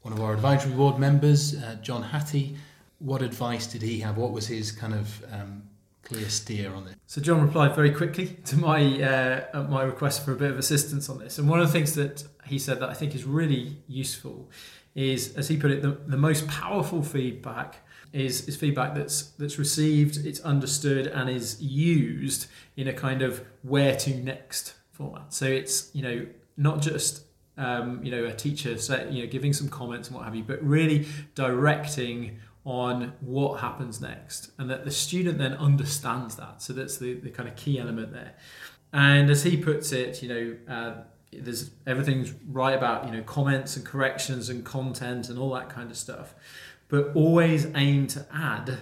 one 0.00 0.14
of 0.14 0.20
our 0.22 0.32
advisory 0.32 0.72
board 0.72 0.98
members, 0.98 1.54
uh, 1.54 1.76
John 1.82 2.02
Hattie. 2.02 2.56
What 2.98 3.20
advice 3.20 3.66
did 3.66 3.82
he 3.82 4.00
have? 4.00 4.16
What 4.16 4.32
was 4.32 4.46
his 4.46 4.72
kind 4.72 4.94
of 4.94 5.22
um, 5.30 5.64
clear 6.08 6.28
steer 6.28 6.72
on 6.72 6.88
it? 6.88 6.96
So 7.06 7.20
John 7.20 7.42
replied 7.42 7.74
very 7.74 7.90
quickly 7.90 8.28
to 8.46 8.56
my 8.56 9.02
uh, 9.02 9.66
my 9.68 9.82
request 9.82 10.24
for 10.24 10.32
a 10.32 10.36
bit 10.36 10.50
of 10.50 10.58
assistance 10.58 11.08
on 11.08 11.18
this, 11.18 11.38
and 11.38 11.48
one 11.48 11.60
of 11.60 11.66
the 11.66 11.72
things 11.72 11.94
that 11.94 12.24
he 12.46 12.58
said 12.58 12.80
that 12.80 12.88
I 12.88 12.94
think 12.94 13.14
is 13.14 13.24
really 13.24 13.76
useful 13.86 14.50
is, 14.94 15.34
as 15.36 15.48
he 15.48 15.56
put 15.56 15.70
it, 15.70 15.82
the, 15.82 15.98
the 16.06 16.16
most 16.16 16.48
powerful 16.48 17.02
feedback 17.02 17.76
is, 18.12 18.48
is 18.48 18.56
feedback 18.56 18.94
that's 18.94 19.22
that's 19.38 19.58
received, 19.58 20.26
it's 20.26 20.40
understood, 20.40 21.06
and 21.06 21.28
is 21.28 21.60
used 21.60 22.46
in 22.76 22.88
a 22.88 22.92
kind 22.92 23.22
of 23.22 23.44
where 23.62 23.94
to 23.96 24.14
next 24.14 24.74
format. 24.92 25.32
So 25.32 25.44
it's 25.46 25.90
you 25.94 26.02
know 26.02 26.26
not 26.56 26.80
just 26.80 27.24
um, 27.56 28.02
you 28.02 28.10
know 28.10 28.24
a 28.24 28.32
teacher 28.32 28.78
say, 28.78 29.08
you 29.10 29.22
know 29.22 29.30
giving 29.30 29.52
some 29.52 29.68
comments 29.68 30.08
and 30.08 30.16
what 30.16 30.24
have 30.24 30.34
you, 30.34 30.44
but 30.44 30.62
really 30.62 31.06
directing 31.34 32.38
on 32.68 33.14
what 33.20 33.60
happens 33.60 33.98
next, 33.98 34.50
and 34.58 34.68
that 34.68 34.84
the 34.84 34.90
student 34.90 35.38
then 35.38 35.54
understands 35.54 36.36
that. 36.36 36.60
So 36.60 36.74
that's 36.74 36.98
the, 36.98 37.14
the 37.14 37.30
kind 37.30 37.48
of 37.48 37.56
key 37.56 37.80
element 37.80 38.12
there. 38.12 38.34
And 38.92 39.30
as 39.30 39.42
he 39.42 39.56
puts 39.56 39.90
it, 39.92 40.22
you 40.22 40.28
know. 40.28 40.56
Uh, 40.72 40.94
there's 41.30 41.72
everything's 41.86 42.32
right 42.48 42.74
about 42.74 43.04
you 43.04 43.12
know 43.12 43.22
comments 43.22 43.76
and 43.76 43.84
corrections 43.84 44.48
and 44.48 44.64
content 44.64 45.28
and 45.28 45.38
all 45.38 45.52
that 45.52 45.68
kind 45.68 45.90
of 45.90 45.96
stuff 45.98 46.34
but 46.88 47.14
always 47.14 47.66
aim 47.74 48.06
to 48.06 48.24
add 48.32 48.78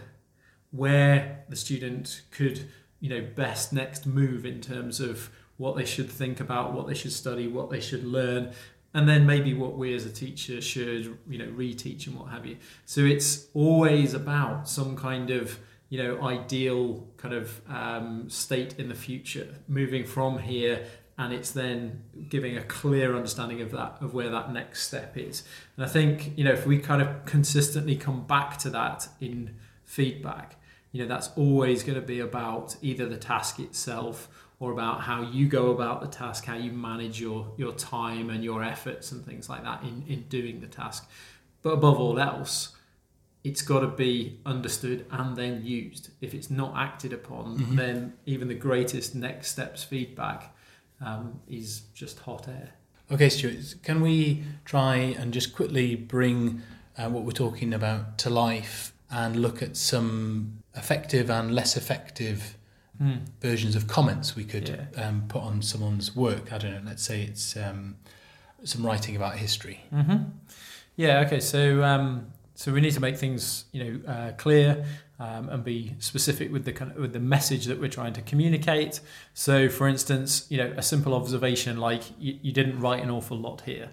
where 0.70 1.42
the 1.48 1.56
student 1.56 2.22
could 2.30 2.68
you 3.00 3.10
know 3.10 3.26
best 3.34 3.72
next 3.72 4.06
move 4.06 4.46
in 4.46 4.60
terms 4.60 5.00
of 5.00 5.28
what 5.56 5.74
they 5.74 5.84
should 5.84 6.08
think 6.08 6.38
about 6.38 6.72
what 6.72 6.86
they 6.86 6.94
should 6.94 7.10
study 7.10 7.48
what 7.48 7.68
they 7.68 7.80
should 7.80 8.04
learn 8.04 8.52
and 8.96 9.06
then 9.06 9.26
maybe 9.26 9.52
what 9.52 9.76
we 9.76 9.94
as 9.94 10.06
a 10.06 10.10
teacher 10.10 10.58
should 10.58 11.18
you 11.28 11.38
know 11.38 11.48
reteach 11.48 12.06
and 12.06 12.18
what 12.18 12.30
have 12.30 12.46
you. 12.46 12.56
So 12.86 13.02
it's 13.02 13.46
always 13.52 14.14
about 14.14 14.70
some 14.70 14.96
kind 14.96 15.30
of 15.30 15.58
you 15.90 16.02
know 16.02 16.26
ideal 16.26 17.06
kind 17.18 17.34
of 17.34 17.60
um, 17.68 18.30
state 18.30 18.78
in 18.78 18.88
the 18.88 18.94
future 18.94 19.48
moving 19.68 20.04
from 20.06 20.38
here 20.38 20.82
and 21.18 21.32
it's 21.32 21.50
then 21.50 22.02
giving 22.30 22.56
a 22.56 22.62
clear 22.62 23.14
understanding 23.14 23.60
of 23.60 23.70
that 23.72 23.98
of 24.00 24.14
where 24.14 24.30
that 24.30 24.50
next 24.50 24.84
step 24.84 25.14
is. 25.18 25.42
And 25.76 25.84
i 25.84 25.88
think 25.88 26.32
you 26.38 26.44
know 26.44 26.52
if 26.52 26.66
we 26.66 26.78
kind 26.78 27.02
of 27.02 27.26
consistently 27.26 27.96
come 27.96 28.26
back 28.26 28.56
to 28.58 28.70
that 28.70 29.08
in 29.20 29.56
feedback 29.84 30.56
you 30.92 31.02
know 31.02 31.08
that's 31.08 31.28
always 31.36 31.82
going 31.82 32.00
to 32.00 32.06
be 32.06 32.20
about 32.20 32.76
either 32.80 33.06
the 33.06 33.18
task 33.18 33.60
itself 33.60 34.28
or 34.58 34.72
about 34.72 35.02
how 35.02 35.22
you 35.22 35.46
go 35.46 35.70
about 35.70 36.00
the 36.00 36.06
task 36.06 36.44
how 36.44 36.56
you 36.56 36.72
manage 36.72 37.20
your 37.20 37.52
your 37.56 37.72
time 37.72 38.30
and 38.30 38.42
your 38.42 38.62
efforts 38.62 39.12
and 39.12 39.24
things 39.24 39.48
like 39.48 39.62
that 39.62 39.82
in 39.82 40.04
in 40.08 40.22
doing 40.28 40.60
the 40.60 40.66
task 40.66 41.08
but 41.62 41.70
above 41.70 41.98
all 41.98 42.18
else 42.18 42.74
it's 43.44 43.62
got 43.62 43.80
to 43.80 43.86
be 43.86 44.40
understood 44.44 45.06
and 45.12 45.36
then 45.36 45.64
used 45.64 46.10
if 46.20 46.34
it's 46.34 46.50
not 46.50 46.76
acted 46.76 47.12
upon 47.12 47.58
mm-hmm. 47.58 47.76
then 47.76 48.12
even 48.24 48.48
the 48.48 48.54
greatest 48.54 49.14
next 49.14 49.50
steps 49.52 49.84
feedback 49.84 50.52
um, 51.00 51.40
is 51.48 51.82
just 51.94 52.20
hot 52.20 52.48
air. 52.48 52.70
Okay, 53.10 53.28
Stuart, 53.28 53.76
can 53.82 54.00
we 54.00 54.42
try 54.64 54.96
and 54.96 55.32
just 55.32 55.54
quickly 55.54 55.94
bring 55.94 56.62
uh, 56.98 57.08
what 57.08 57.24
we're 57.24 57.32
talking 57.32 57.72
about 57.72 58.18
to 58.18 58.30
life 58.30 58.92
and 59.10 59.36
look 59.36 59.62
at 59.62 59.76
some 59.76 60.58
effective 60.74 61.30
and 61.30 61.54
less 61.54 61.76
effective 61.76 62.56
mm. 63.00 63.20
versions 63.40 63.76
of 63.76 63.86
comments 63.86 64.36
we 64.36 64.44
could 64.44 64.68
yeah. 64.68 65.02
um, 65.02 65.24
put 65.28 65.42
on 65.42 65.62
someone's 65.62 66.14
work? 66.14 66.52
I 66.52 66.58
don't 66.58 66.72
know, 66.72 66.80
let's 66.84 67.02
say 67.02 67.22
it's 67.22 67.56
um, 67.56 67.96
some 68.64 68.84
writing 68.84 69.16
about 69.16 69.36
history. 69.36 69.80
Mm-hmm. 69.92 70.24
Yeah, 70.96 71.20
okay, 71.26 71.40
so 71.40 71.82
um, 71.84 72.32
so 72.54 72.72
we 72.72 72.80
need 72.80 72.92
to 72.92 73.00
make 73.00 73.16
things 73.16 73.66
you 73.72 73.84
know 73.84 74.12
uh, 74.12 74.32
clear 74.32 74.86
um, 75.18 75.48
and 75.48 75.64
be 75.64 75.94
specific 75.98 76.52
with 76.52 76.64
the 76.64 76.72
kind 76.72 76.92
of, 76.92 76.98
with 76.98 77.12
the 77.12 77.20
message 77.20 77.66
that 77.66 77.80
we're 77.80 77.88
trying 77.88 78.12
to 78.14 78.22
communicate. 78.22 79.00
So, 79.34 79.68
for 79.68 79.88
instance, 79.88 80.46
you 80.50 80.58
know, 80.58 80.72
a 80.76 80.82
simple 80.82 81.14
observation 81.14 81.78
like 81.78 82.02
you, 82.18 82.38
you 82.42 82.52
didn't 82.52 82.80
write 82.80 83.02
an 83.02 83.10
awful 83.10 83.38
lot 83.38 83.62
here. 83.62 83.90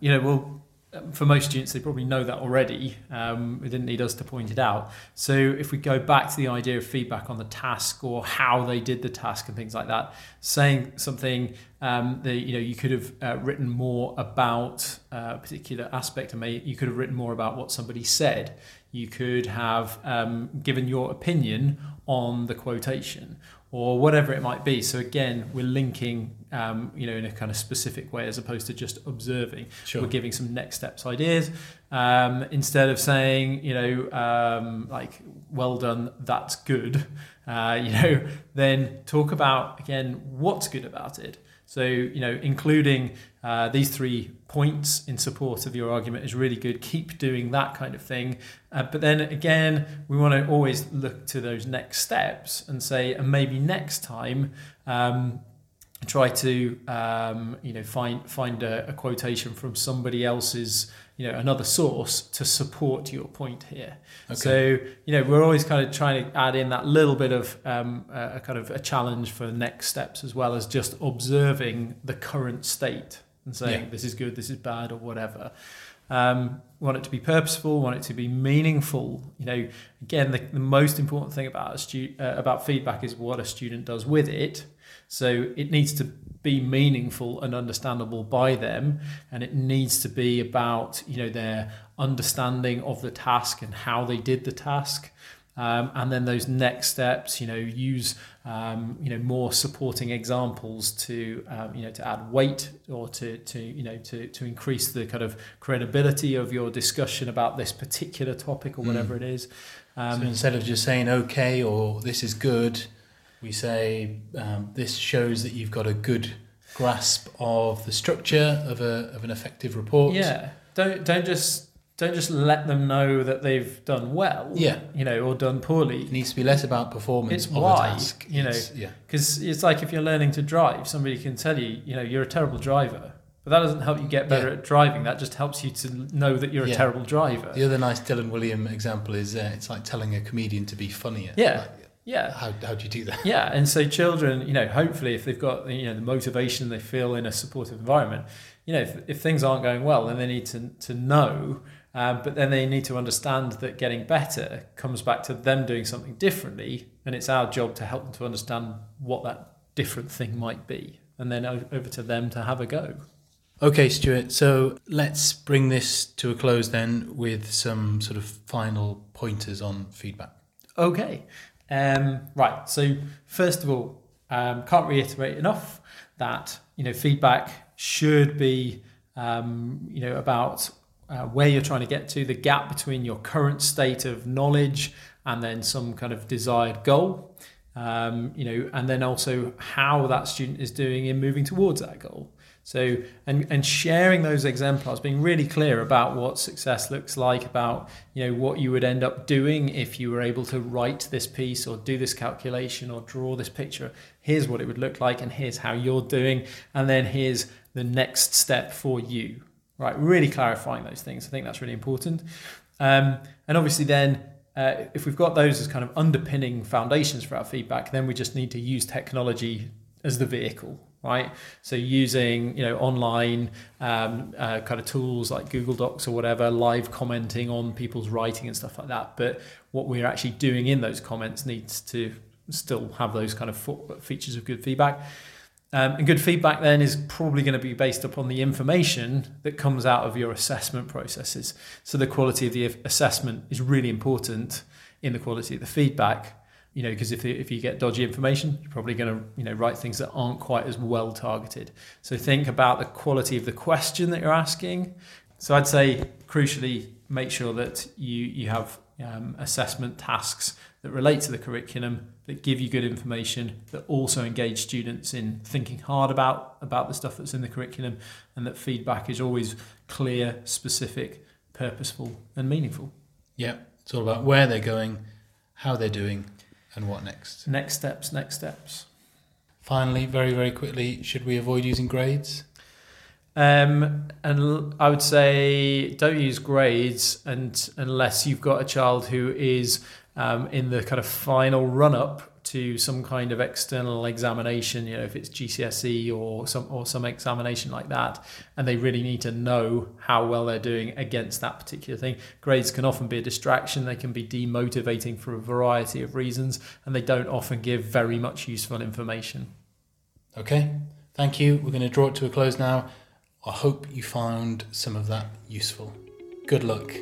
You 0.00 0.12
know, 0.12 0.20
well, 0.20 0.65
for 1.12 1.26
most 1.26 1.50
students, 1.50 1.72
they 1.72 1.80
probably 1.80 2.04
know 2.04 2.24
that 2.24 2.38
already. 2.38 2.96
Um, 3.10 3.60
didn't 3.62 3.86
need 3.86 4.00
us 4.00 4.14
to 4.14 4.24
point 4.24 4.50
it 4.50 4.58
out. 4.58 4.90
So 5.14 5.34
if 5.34 5.72
we 5.72 5.78
go 5.78 5.98
back 5.98 6.30
to 6.30 6.36
the 6.36 6.48
idea 6.48 6.78
of 6.78 6.86
feedback 6.86 7.30
on 7.30 7.38
the 7.38 7.44
task 7.44 8.02
or 8.04 8.24
how 8.24 8.64
they 8.64 8.80
did 8.80 9.02
the 9.02 9.08
task 9.08 9.48
and 9.48 9.56
things 9.56 9.74
like 9.74 9.88
that, 9.88 10.14
saying 10.40 10.92
something 10.96 11.54
um, 11.80 12.20
that 12.22 12.36
you 12.36 12.52
know 12.52 12.58
you 12.58 12.74
could 12.74 12.90
have 12.90 13.12
uh, 13.22 13.38
written 13.42 13.68
more 13.68 14.14
about 14.16 14.98
uh, 15.12 15.32
a 15.34 15.38
particular 15.38 15.88
aspect, 15.92 16.32
and 16.32 16.44
you 16.44 16.76
could 16.76 16.88
have 16.88 16.96
written 16.96 17.14
more 17.14 17.32
about 17.32 17.56
what 17.56 17.70
somebody 17.70 18.02
said. 18.02 18.58
You 18.92 19.08
could 19.08 19.46
have 19.46 19.98
um, 20.04 20.48
given 20.62 20.88
your 20.88 21.10
opinion 21.10 21.78
on 22.06 22.46
the 22.46 22.54
quotation, 22.54 23.36
or 23.76 23.98
whatever 23.98 24.32
it 24.32 24.40
might 24.40 24.64
be. 24.64 24.80
So 24.80 24.98
again, 24.98 25.50
we're 25.52 25.62
linking, 25.62 26.34
um, 26.50 26.92
you 26.96 27.06
know, 27.06 27.12
in 27.12 27.26
a 27.26 27.30
kind 27.30 27.50
of 27.50 27.58
specific 27.58 28.10
way 28.10 28.26
as 28.26 28.38
opposed 28.38 28.66
to 28.68 28.72
just 28.72 28.98
observing. 29.06 29.66
Sure. 29.84 30.00
We're 30.00 30.08
giving 30.08 30.32
some 30.32 30.54
next 30.54 30.76
steps 30.76 31.04
ideas 31.04 31.50
um, 31.90 32.44
instead 32.44 32.88
of 32.88 32.98
saying, 32.98 33.62
you 33.62 33.74
know, 33.74 34.10
um, 34.12 34.88
like, 34.90 35.20
well 35.50 35.76
done, 35.76 36.10
that's 36.20 36.56
good. 36.56 37.06
Uh, 37.48 37.80
you 37.80 37.92
know, 37.92 38.26
then 38.56 38.98
talk 39.06 39.30
about 39.30 39.78
again 39.78 40.14
what's 40.32 40.66
good 40.66 40.84
about 40.84 41.20
it. 41.20 41.38
So, 41.66 41.82
you 41.82 42.20
know, 42.20 42.38
including 42.42 43.12
uh, 43.42 43.68
these 43.68 43.90
three 43.90 44.30
points 44.46 45.06
in 45.06 45.18
support 45.18 45.66
of 45.66 45.74
your 45.74 45.90
argument 45.90 46.24
is 46.24 46.34
really 46.34 46.56
good. 46.56 46.80
Keep 46.80 47.18
doing 47.18 47.50
that 47.50 47.74
kind 47.74 47.94
of 47.94 48.00
thing. 48.00 48.38
Uh, 48.70 48.84
but 48.84 49.00
then 49.00 49.20
again, 49.20 50.04
we 50.06 50.16
want 50.16 50.32
to 50.32 50.48
always 50.50 50.90
look 50.92 51.26
to 51.26 51.40
those 51.40 51.66
next 51.66 52.00
steps 52.00 52.66
and 52.68 52.80
say, 52.80 53.14
and 53.14 53.30
maybe 53.30 53.58
next 53.58 54.04
time, 54.04 54.52
um, 54.86 55.40
try 56.04 56.28
to 56.28 56.78
um, 56.88 57.56
you 57.62 57.72
know 57.72 57.82
find 57.82 58.28
find 58.30 58.62
a, 58.62 58.88
a, 58.88 58.92
quotation 58.92 59.54
from 59.54 59.74
somebody 59.74 60.24
else's 60.24 60.92
you 61.16 61.26
know 61.26 61.38
another 61.38 61.64
source 61.64 62.20
to 62.20 62.44
support 62.44 63.10
your 63.12 63.24
point 63.24 63.64
here 63.64 63.96
okay. 64.30 64.34
so 64.34 64.78
you 65.06 65.12
know 65.12 65.22
we're 65.22 65.42
always 65.42 65.64
kind 65.64 65.86
of 65.86 65.94
trying 65.94 66.30
to 66.30 66.36
add 66.36 66.54
in 66.54 66.68
that 66.68 66.84
little 66.86 67.16
bit 67.16 67.32
of 67.32 67.56
um, 67.64 68.04
a, 68.12 68.40
kind 68.40 68.58
of 68.58 68.70
a 68.70 68.78
challenge 68.78 69.30
for 69.30 69.50
next 69.50 69.88
steps 69.88 70.22
as 70.22 70.34
well 70.34 70.54
as 70.54 70.66
just 70.66 70.94
observing 71.00 71.94
the 72.04 72.14
current 72.14 72.66
state 72.66 73.22
and 73.46 73.56
saying 73.56 73.84
yeah. 73.84 73.90
this 73.90 74.04
is 74.04 74.14
good 74.14 74.36
this 74.36 74.50
is 74.50 74.58
bad 74.58 74.92
or 74.92 74.96
whatever 74.96 75.50
um, 76.08 76.60
want 76.78 76.96
it 76.96 77.04
to 77.04 77.10
be 77.10 77.18
purposeful 77.18 77.80
want 77.80 77.96
it 77.96 78.02
to 78.02 78.12
be 78.12 78.28
meaningful 78.28 79.22
you 79.38 79.46
know 79.46 79.66
again 80.02 80.30
the, 80.30 80.38
the 80.38 80.60
most 80.60 80.98
important 80.98 81.32
thing 81.32 81.46
about 81.46 81.74
a 81.74 81.78
stu- 81.78 82.14
uh, 82.20 82.34
about 82.36 82.66
feedback 82.66 83.02
is 83.02 83.16
what 83.16 83.40
a 83.40 83.44
student 83.46 83.86
does 83.86 84.04
with 84.04 84.28
it 84.28 84.66
so 85.08 85.52
it 85.56 85.70
needs 85.70 85.92
to 85.94 86.04
be 86.04 86.60
meaningful 86.60 87.40
and 87.42 87.54
understandable 87.54 88.22
by 88.22 88.54
them, 88.54 89.00
and 89.32 89.42
it 89.42 89.54
needs 89.54 90.00
to 90.00 90.08
be 90.08 90.40
about 90.40 91.02
you 91.06 91.16
know 91.16 91.28
their 91.28 91.72
understanding 91.98 92.82
of 92.82 93.02
the 93.02 93.10
task 93.10 93.62
and 93.62 93.74
how 93.74 94.04
they 94.04 94.16
did 94.16 94.44
the 94.44 94.52
task. 94.52 95.10
Um, 95.58 95.90
and 95.94 96.12
then 96.12 96.26
those 96.26 96.46
next 96.46 96.88
steps, 96.88 97.40
you 97.40 97.46
know, 97.46 97.54
use 97.54 98.14
um, 98.44 98.98
you 99.00 99.10
know 99.10 99.18
more 99.18 99.52
supporting 99.52 100.10
examples 100.10 100.92
to 101.06 101.44
um, 101.48 101.74
you 101.74 101.82
know 101.82 101.90
to 101.90 102.06
add 102.06 102.30
weight 102.30 102.70
or 102.88 103.08
to 103.08 103.38
to 103.38 103.58
you 103.58 103.82
know 103.82 103.96
to 103.98 104.28
to 104.28 104.44
increase 104.44 104.92
the 104.92 105.06
kind 105.06 105.24
of 105.24 105.36
credibility 105.60 106.34
of 106.34 106.52
your 106.52 106.70
discussion 106.70 107.28
about 107.28 107.56
this 107.56 107.72
particular 107.72 108.34
topic 108.34 108.78
or 108.78 108.82
whatever 108.82 109.14
mm. 109.14 109.18
it 109.18 109.22
is. 109.22 109.48
Um, 109.96 110.20
so 110.20 110.26
instead 110.26 110.54
of 110.54 110.62
just 110.62 110.84
saying 110.84 111.08
okay 111.08 111.62
or 111.62 112.02
this 112.02 112.22
is 112.22 112.34
good, 112.34 112.84
we 113.42 113.52
say 113.52 114.18
um, 114.36 114.70
this 114.74 114.96
shows 114.96 115.42
that 115.42 115.52
you've 115.52 115.70
got 115.70 115.86
a 115.86 115.94
good 115.94 116.34
grasp 116.74 117.28
of 117.38 117.84
the 117.86 117.92
structure 117.92 118.62
of 118.66 118.80
a 118.80 119.10
of 119.14 119.24
an 119.24 119.30
effective 119.30 119.76
report. 119.76 120.14
Yeah, 120.14 120.50
don't 120.74 121.04
don't 121.04 121.24
just 121.24 121.68
don't 121.96 122.14
just 122.14 122.30
let 122.30 122.66
them 122.66 122.86
know 122.86 123.22
that 123.22 123.42
they've 123.42 123.82
done 123.84 124.14
well. 124.14 124.50
Yeah, 124.54 124.80
you 124.94 125.04
know, 125.04 125.20
or 125.20 125.34
done 125.34 125.60
poorly. 125.60 126.02
It 126.02 126.12
needs 126.12 126.30
to 126.30 126.36
be 126.36 126.44
less 126.44 126.64
about 126.64 126.90
performance. 126.90 127.46
It's 127.46 127.52
why 127.52 127.90
task. 127.90 128.26
you 128.28 128.42
know, 128.42 128.50
it's, 128.50 128.74
yeah, 128.74 128.90
because 129.06 129.42
it's 129.42 129.62
like 129.62 129.82
if 129.82 129.92
you're 129.92 130.02
learning 130.02 130.32
to 130.32 130.42
drive, 130.42 130.86
somebody 130.86 131.18
can 131.18 131.36
tell 131.36 131.58
you, 131.58 131.80
you 131.84 131.96
know, 131.96 132.02
you're 132.02 132.22
a 132.22 132.26
terrible 132.26 132.58
driver. 132.58 133.12
But 133.44 133.50
that 133.50 133.60
doesn't 133.60 133.82
help 133.82 134.00
you 134.00 134.08
get 134.08 134.28
better 134.28 134.48
yeah. 134.48 134.54
at 134.54 134.64
driving. 134.64 135.04
That 135.04 135.20
just 135.20 135.34
helps 135.34 135.62
you 135.62 135.70
to 135.70 135.94
know 136.16 136.36
that 136.36 136.52
you're 136.52 136.66
yeah. 136.66 136.74
a 136.74 136.76
terrible 136.76 137.04
driver. 137.04 137.52
The 137.54 137.64
other 137.64 137.78
nice 137.78 138.00
Dylan 138.00 138.30
Wiliam 138.30 138.68
example 138.70 139.14
is 139.14 139.36
uh, 139.36 139.52
it's 139.54 139.70
like 139.70 139.84
telling 139.84 140.16
a 140.16 140.20
comedian 140.20 140.66
to 140.66 140.74
be 140.74 140.88
funnier. 140.88 141.32
Yeah, 141.36 141.60
like, 141.60 141.85
Yeah. 142.06 142.30
How, 142.30 142.52
how 142.64 142.76
do 142.76 142.84
you 142.84 142.88
do 142.88 143.04
that? 143.06 143.26
Yeah, 143.26 143.50
and 143.52 143.68
so 143.68 143.86
children, 143.86 144.46
you 144.46 144.54
know, 144.54 144.68
hopefully 144.68 145.14
if 145.16 145.24
they've 145.24 145.38
got 145.38 145.68
you 145.68 145.86
know 145.86 145.94
the 145.94 146.00
motivation 146.00 146.68
they 146.68 146.78
feel 146.78 147.16
in 147.16 147.26
a 147.26 147.32
supportive 147.32 147.80
environment, 147.80 148.26
you 148.64 148.72
know, 148.72 148.80
if, 148.80 148.96
if 149.08 149.20
things 149.20 149.42
aren't 149.42 149.64
going 149.64 149.82
well, 149.82 150.06
then 150.06 150.16
they 150.16 150.26
need 150.26 150.46
to 150.46 150.70
to 150.80 150.94
know. 150.94 151.60
Um, 151.94 152.20
but 152.22 152.34
then 152.34 152.50
they 152.50 152.66
need 152.66 152.84
to 152.84 152.96
understand 152.96 153.52
that 153.52 153.78
getting 153.78 154.06
better 154.06 154.66
comes 154.76 155.00
back 155.00 155.22
to 155.24 155.34
them 155.34 155.66
doing 155.66 155.84
something 155.84 156.14
differently, 156.14 156.88
and 157.04 157.14
it's 157.14 157.28
our 157.28 157.50
job 157.50 157.74
to 157.76 157.84
help 157.84 158.04
them 158.04 158.12
to 158.12 158.24
understand 158.24 158.74
what 158.98 159.24
that 159.24 159.56
different 159.74 160.10
thing 160.10 160.38
might 160.38 160.68
be, 160.68 161.00
and 161.18 161.32
then 161.32 161.44
over 161.44 161.88
to 161.88 162.02
them 162.02 162.30
to 162.30 162.42
have 162.42 162.60
a 162.60 162.66
go. 162.66 162.94
Okay, 163.60 163.88
Stuart. 163.88 164.30
So 164.30 164.78
let's 164.86 165.32
bring 165.32 165.70
this 165.70 166.04
to 166.04 166.30
a 166.30 166.34
close 166.34 166.70
then 166.70 167.16
with 167.16 167.50
some 167.50 168.00
sort 168.00 168.18
of 168.18 168.24
final 168.24 169.08
pointers 169.14 169.60
on 169.60 169.86
feedback. 169.86 170.30
Okay. 170.78 171.24
Um, 171.70 172.20
right. 172.34 172.68
So 172.68 172.96
first 173.26 173.62
of 173.62 173.70
all, 173.70 174.02
um, 174.30 174.64
can't 174.64 174.88
reiterate 174.88 175.36
enough 175.38 175.80
that 176.18 176.58
you 176.76 176.84
know 176.84 176.92
feedback 176.92 177.50
should 177.76 178.38
be 178.38 178.82
um, 179.16 179.86
you 179.90 180.00
know 180.00 180.16
about 180.16 180.70
uh, 181.08 181.24
where 181.26 181.48
you're 181.48 181.62
trying 181.62 181.80
to 181.80 181.86
get 181.86 182.08
to, 182.08 182.24
the 182.24 182.34
gap 182.34 182.68
between 182.68 183.04
your 183.04 183.16
current 183.16 183.62
state 183.62 184.04
of 184.04 184.26
knowledge 184.26 184.92
and 185.24 185.42
then 185.42 185.62
some 185.62 185.94
kind 185.94 186.12
of 186.12 186.26
desired 186.26 186.82
goal. 186.84 187.36
Um, 187.74 188.32
you 188.34 188.44
know, 188.44 188.70
and 188.72 188.88
then 188.88 189.02
also 189.02 189.52
how 189.58 190.06
that 190.06 190.26
student 190.28 190.60
is 190.60 190.70
doing 190.70 191.06
in 191.06 191.20
moving 191.20 191.44
towards 191.44 191.82
that 191.82 191.98
goal. 191.98 192.32
So, 192.66 192.96
and, 193.28 193.46
and 193.48 193.64
sharing 193.64 194.22
those 194.22 194.44
exemplars, 194.44 194.98
being 194.98 195.22
really 195.22 195.46
clear 195.46 195.80
about 195.80 196.16
what 196.16 196.36
success 196.36 196.90
looks 196.90 197.16
like, 197.16 197.44
about 197.44 197.88
you 198.12 198.26
know 198.26 198.34
what 198.34 198.58
you 198.58 198.72
would 198.72 198.82
end 198.82 199.04
up 199.04 199.28
doing 199.28 199.68
if 199.68 200.00
you 200.00 200.10
were 200.10 200.20
able 200.20 200.44
to 200.46 200.58
write 200.58 201.06
this 201.12 201.28
piece 201.28 201.64
or 201.68 201.76
do 201.76 201.96
this 201.96 202.12
calculation 202.12 202.90
or 202.90 203.02
draw 203.02 203.36
this 203.36 203.48
picture. 203.48 203.92
Here's 204.20 204.48
what 204.48 204.60
it 204.60 204.66
would 204.66 204.78
look 204.78 205.00
like, 205.00 205.22
and 205.22 205.30
here's 205.30 205.58
how 205.58 205.74
you're 205.74 206.02
doing, 206.02 206.44
and 206.74 206.88
then 206.90 207.06
here's 207.06 207.46
the 207.74 207.84
next 207.84 208.34
step 208.34 208.72
for 208.72 208.98
you. 208.98 209.42
Right, 209.78 209.96
really 209.96 210.28
clarifying 210.28 210.82
those 210.82 211.02
things. 211.02 211.24
I 211.24 211.30
think 211.30 211.44
that's 211.44 211.60
really 211.60 211.72
important. 211.72 212.24
Um, 212.80 213.18
and 213.46 213.56
obviously, 213.56 213.84
then 213.84 214.20
uh, 214.56 214.86
if 214.92 215.06
we've 215.06 215.14
got 215.14 215.36
those 215.36 215.60
as 215.60 215.68
kind 215.68 215.84
of 215.84 215.96
underpinning 215.96 216.64
foundations 216.64 217.22
for 217.22 217.36
our 217.36 217.44
feedback, 217.44 217.92
then 217.92 218.08
we 218.08 218.14
just 218.14 218.34
need 218.34 218.50
to 218.50 218.58
use 218.58 218.84
technology 218.84 219.70
as 220.02 220.18
the 220.18 220.26
vehicle 220.26 220.80
right? 221.06 221.32
So 221.62 221.76
using 221.76 222.56
you 222.56 222.64
know 222.64 222.76
online 222.78 223.50
um, 223.80 224.34
uh, 224.36 224.60
kind 224.60 224.80
of 224.80 224.86
tools 224.86 225.30
like 225.30 225.50
Google 225.50 225.74
Docs 225.74 226.06
or 226.08 226.10
whatever, 226.10 226.50
live 226.50 226.90
commenting 226.90 227.48
on 227.48 227.72
people's 227.72 228.08
writing 228.08 228.48
and 228.48 228.56
stuff 228.56 228.78
like 228.78 228.88
that. 228.88 229.16
But 229.16 229.40
what 229.70 229.86
we're 229.86 230.06
actually 230.06 230.30
doing 230.30 230.66
in 230.66 230.80
those 230.80 231.00
comments 231.00 231.46
needs 231.46 231.80
to 231.82 232.14
still 232.50 232.92
have 232.98 233.12
those 233.12 233.34
kind 233.34 233.50
of 233.50 234.02
features 234.02 234.36
of 234.36 234.44
good 234.44 234.62
feedback. 234.62 235.00
Um, 235.72 235.92
and 235.96 236.06
good 236.06 236.20
feedback 236.20 236.60
then 236.60 236.80
is 236.80 236.96
probably 237.08 237.42
going 237.42 237.52
to 237.52 237.58
be 237.58 237.74
based 237.74 238.04
upon 238.04 238.28
the 238.28 238.40
information 238.40 239.26
that 239.42 239.58
comes 239.58 239.84
out 239.84 240.04
of 240.04 240.16
your 240.16 240.30
assessment 240.30 240.88
processes. 240.88 241.54
So 241.82 241.98
the 241.98 242.06
quality 242.06 242.46
of 242.46 242.52
the 242.52 242.66
assessment 242.84 243.44
is 243.50 243.60
really 243.60 243.90
important 243.90 244.62
in 245.02 245.12
the 245.12 245.18
quality 245.18 245.54
of 245.54 245.60
the 245.60 245.66
feedback 245.66 246.45
you 246.76 246.82
know, 246.82 246.90
because 246.90 247.10
if, 247.10 247.24
if 247.24 247.50
you 247.50 247.58
get 247.58 247.78
dodgy 247.78 248.04
information, 248.04 248.58
you're 248.60 248.70
probably 248.70 248.92
going 248.92 249.18
to, 249.18 249.24
you 249.34 249.44
know, 249.44 249.54
write 249.54 249.78
things 249.78 249.96
that 249.96 250.10
aren't 250.10 250.40
quite 250.40 250.66
as 250.66 250.76
well 250.76 251.10
targeted. 251.10 251.70
So 252.02 252.18
think 252.18 252.46
about 252.46 252.78
the 252.78 252.84
quality 252.84 253.38
of 253.38 253.46
the 253.46 253.52
question 253.52 254.10
that 254.10 254.20
you're 254.20 254.30
asking. 254.30 254.94
So 255.38 255.54
I'd 255.54 255.66
say, 255.66 256.10
crucially, 256.28 256.88
make 257.08 257.30
sure 257.30 257.54
that 257.54 257.88
you 257.96 258.24
you 258.26 258.50
have 258.50 258.78
um, 259.02 259.36
assessment 259.38 259.96
tasks 259.96 260.54
that 260.82 260.90
relate 260.90 261.22
to 261.22 261.32
the 261.32 261.38
curriculum, 261.38 262.12
that 262.26 262.42
give 262.42 262.60
you 262.60 262.68
good 262.68 262.84
information, 262.84 263.62
that 263.70 263.86
also 263.88 264.22
engage 264.22 264.58
students 264.58 265.14
in 265.14 265.40
thinking 265.44 265.78
hard 265.78 266.10
about 266.10 266.58
about 266.60 266.88
the 266.88 266.94
stuff 266.94 267.16
that's 267.16 267.32
in 267.32 267.40
the 267.40 267.48
curriculum, 267.48 267.96
and 268.36 268.46
that 268.46 268.58
feedback 268.58 269.08
is 269.08 269.18
always 269.18 269.56
clear, 269.88 270.42
specific, 270.44 271.24
purposeful, 271.54 272.20
and 272.36 272.50
meaningful. 272.50 272.92
Yeah, 273.34 273.56
it's 273.80 273.94
all 273.94 274.02
about 274.02 274.24
where 274.24 274.46
they're 274.46 274.60
going, 274.60 274.98
how 275.54 275.74
they're 275.76 275.88
doing, 275.88 276.26
and 276.76 276.88
what 276.88 277.02
next? 277.02 277.48
Next 277.48 277.74
steps, 277.74 278.12
next 278.12 278.36
steps. 278.36 278.86
Finally, 279.60 280.06
very, 280.06 280.32
very 280.32 280.52
quickly, 280.52 281.02
should 281.02 281.26
we 281.26 281.36
avoid 281.36 281.64
using 281.64 281.88
grades? 281.88 282.44
Um, 283.34 284.08
and 284.22 284.74
I 284.80 284.88
would 284.88 285.02
say 285.02 285.94
don't 285.94 286.18
use 286.18 286.38
grades 286.38 287.22
and 287.26 287.68
unless 287.76 288.26
you've 288.26 288.40
got 288.40 288.62
a 288.62 288.64
child 288.64 289.06
who 289.06 289.30
is 289.32 289.84
um, 290.16 290.46
in 290.48 290.70
the 290.70 290.82
kind 290.82 290.98
of 290.98 291.04
final 291.04 291.66
run 291.66 291.94
up 291.94 292.35
to 292.46 292.78
some 292.78 293.02
kind 293.02 293.32
of 293.32 293.40
external 293.40 294.06
examination, 294.06 294.86
you 294.86 294.96
know, 294.96 295.02
if 295.02 295.16
it's 295.16 295.28
GCSE 295.28 296.16
or 296.16 296.46
some 296.46 296.66
or 296.70 296.86
some 296.86 297.04
examination 297.04 297.70
like 297.72 297.88
that, 297.88 298.24
and 298.56 298.66
they 298.66 298.76
really 298.76 299.02
need 299.02 299.20
to 299.22 299.32
know 299.32 299.88
how 299.98 300.24
well 300.26 300.46
they're 300.46 300.58
doing 300.58 300.96
against 300.96 301.40
that 301.40 301.58
particular 301.58 301.98
thing. 301.98 302.16
Grades 302.40 302.70
can 302.70 302.84
often 302.84 303.08
be 303.08 303.18
a 303.18 303.22
distraction, 303.22 303.84
they 303.84 303.96
can 303.96 304.12
be 304.12 304.26
demotivating 304.26 305.18
for 305.18 305.34
a 305.34 305.40
variety 305.40 306.02
of 306.02 306.14
reasons, 306.14 306.60
and 306.84 306.94
they 306.94 307.02
don't 307.02 307.28
often 307.28 307.60
give 307.60 307.82
very 307.82 308.18
much 308.18 308.46
useful 308.46 308.80
information. 308.80 309.48
Okay, 310.36 310.70
thank 311.14 311.40
you. 311.40 311.56
We're 311.56 311.72
going 311.72 311.82
to 311.82 311.88
draw 311.88 312.08
it 312.08 312.14
to 312.16 312.26
a 312.26 312.30
close 312.30 312.58
now. 312.58 312.88
I 313.44 313.50
hope 313.50 313.86
you 313.90 314.02
found 314.02 314.64
some 314.70 314.94
of 314.94 315.08
that 315.08 315.26
useful. 315.48 315.92
Good 316.46 316.62
luck. 316.62 316.92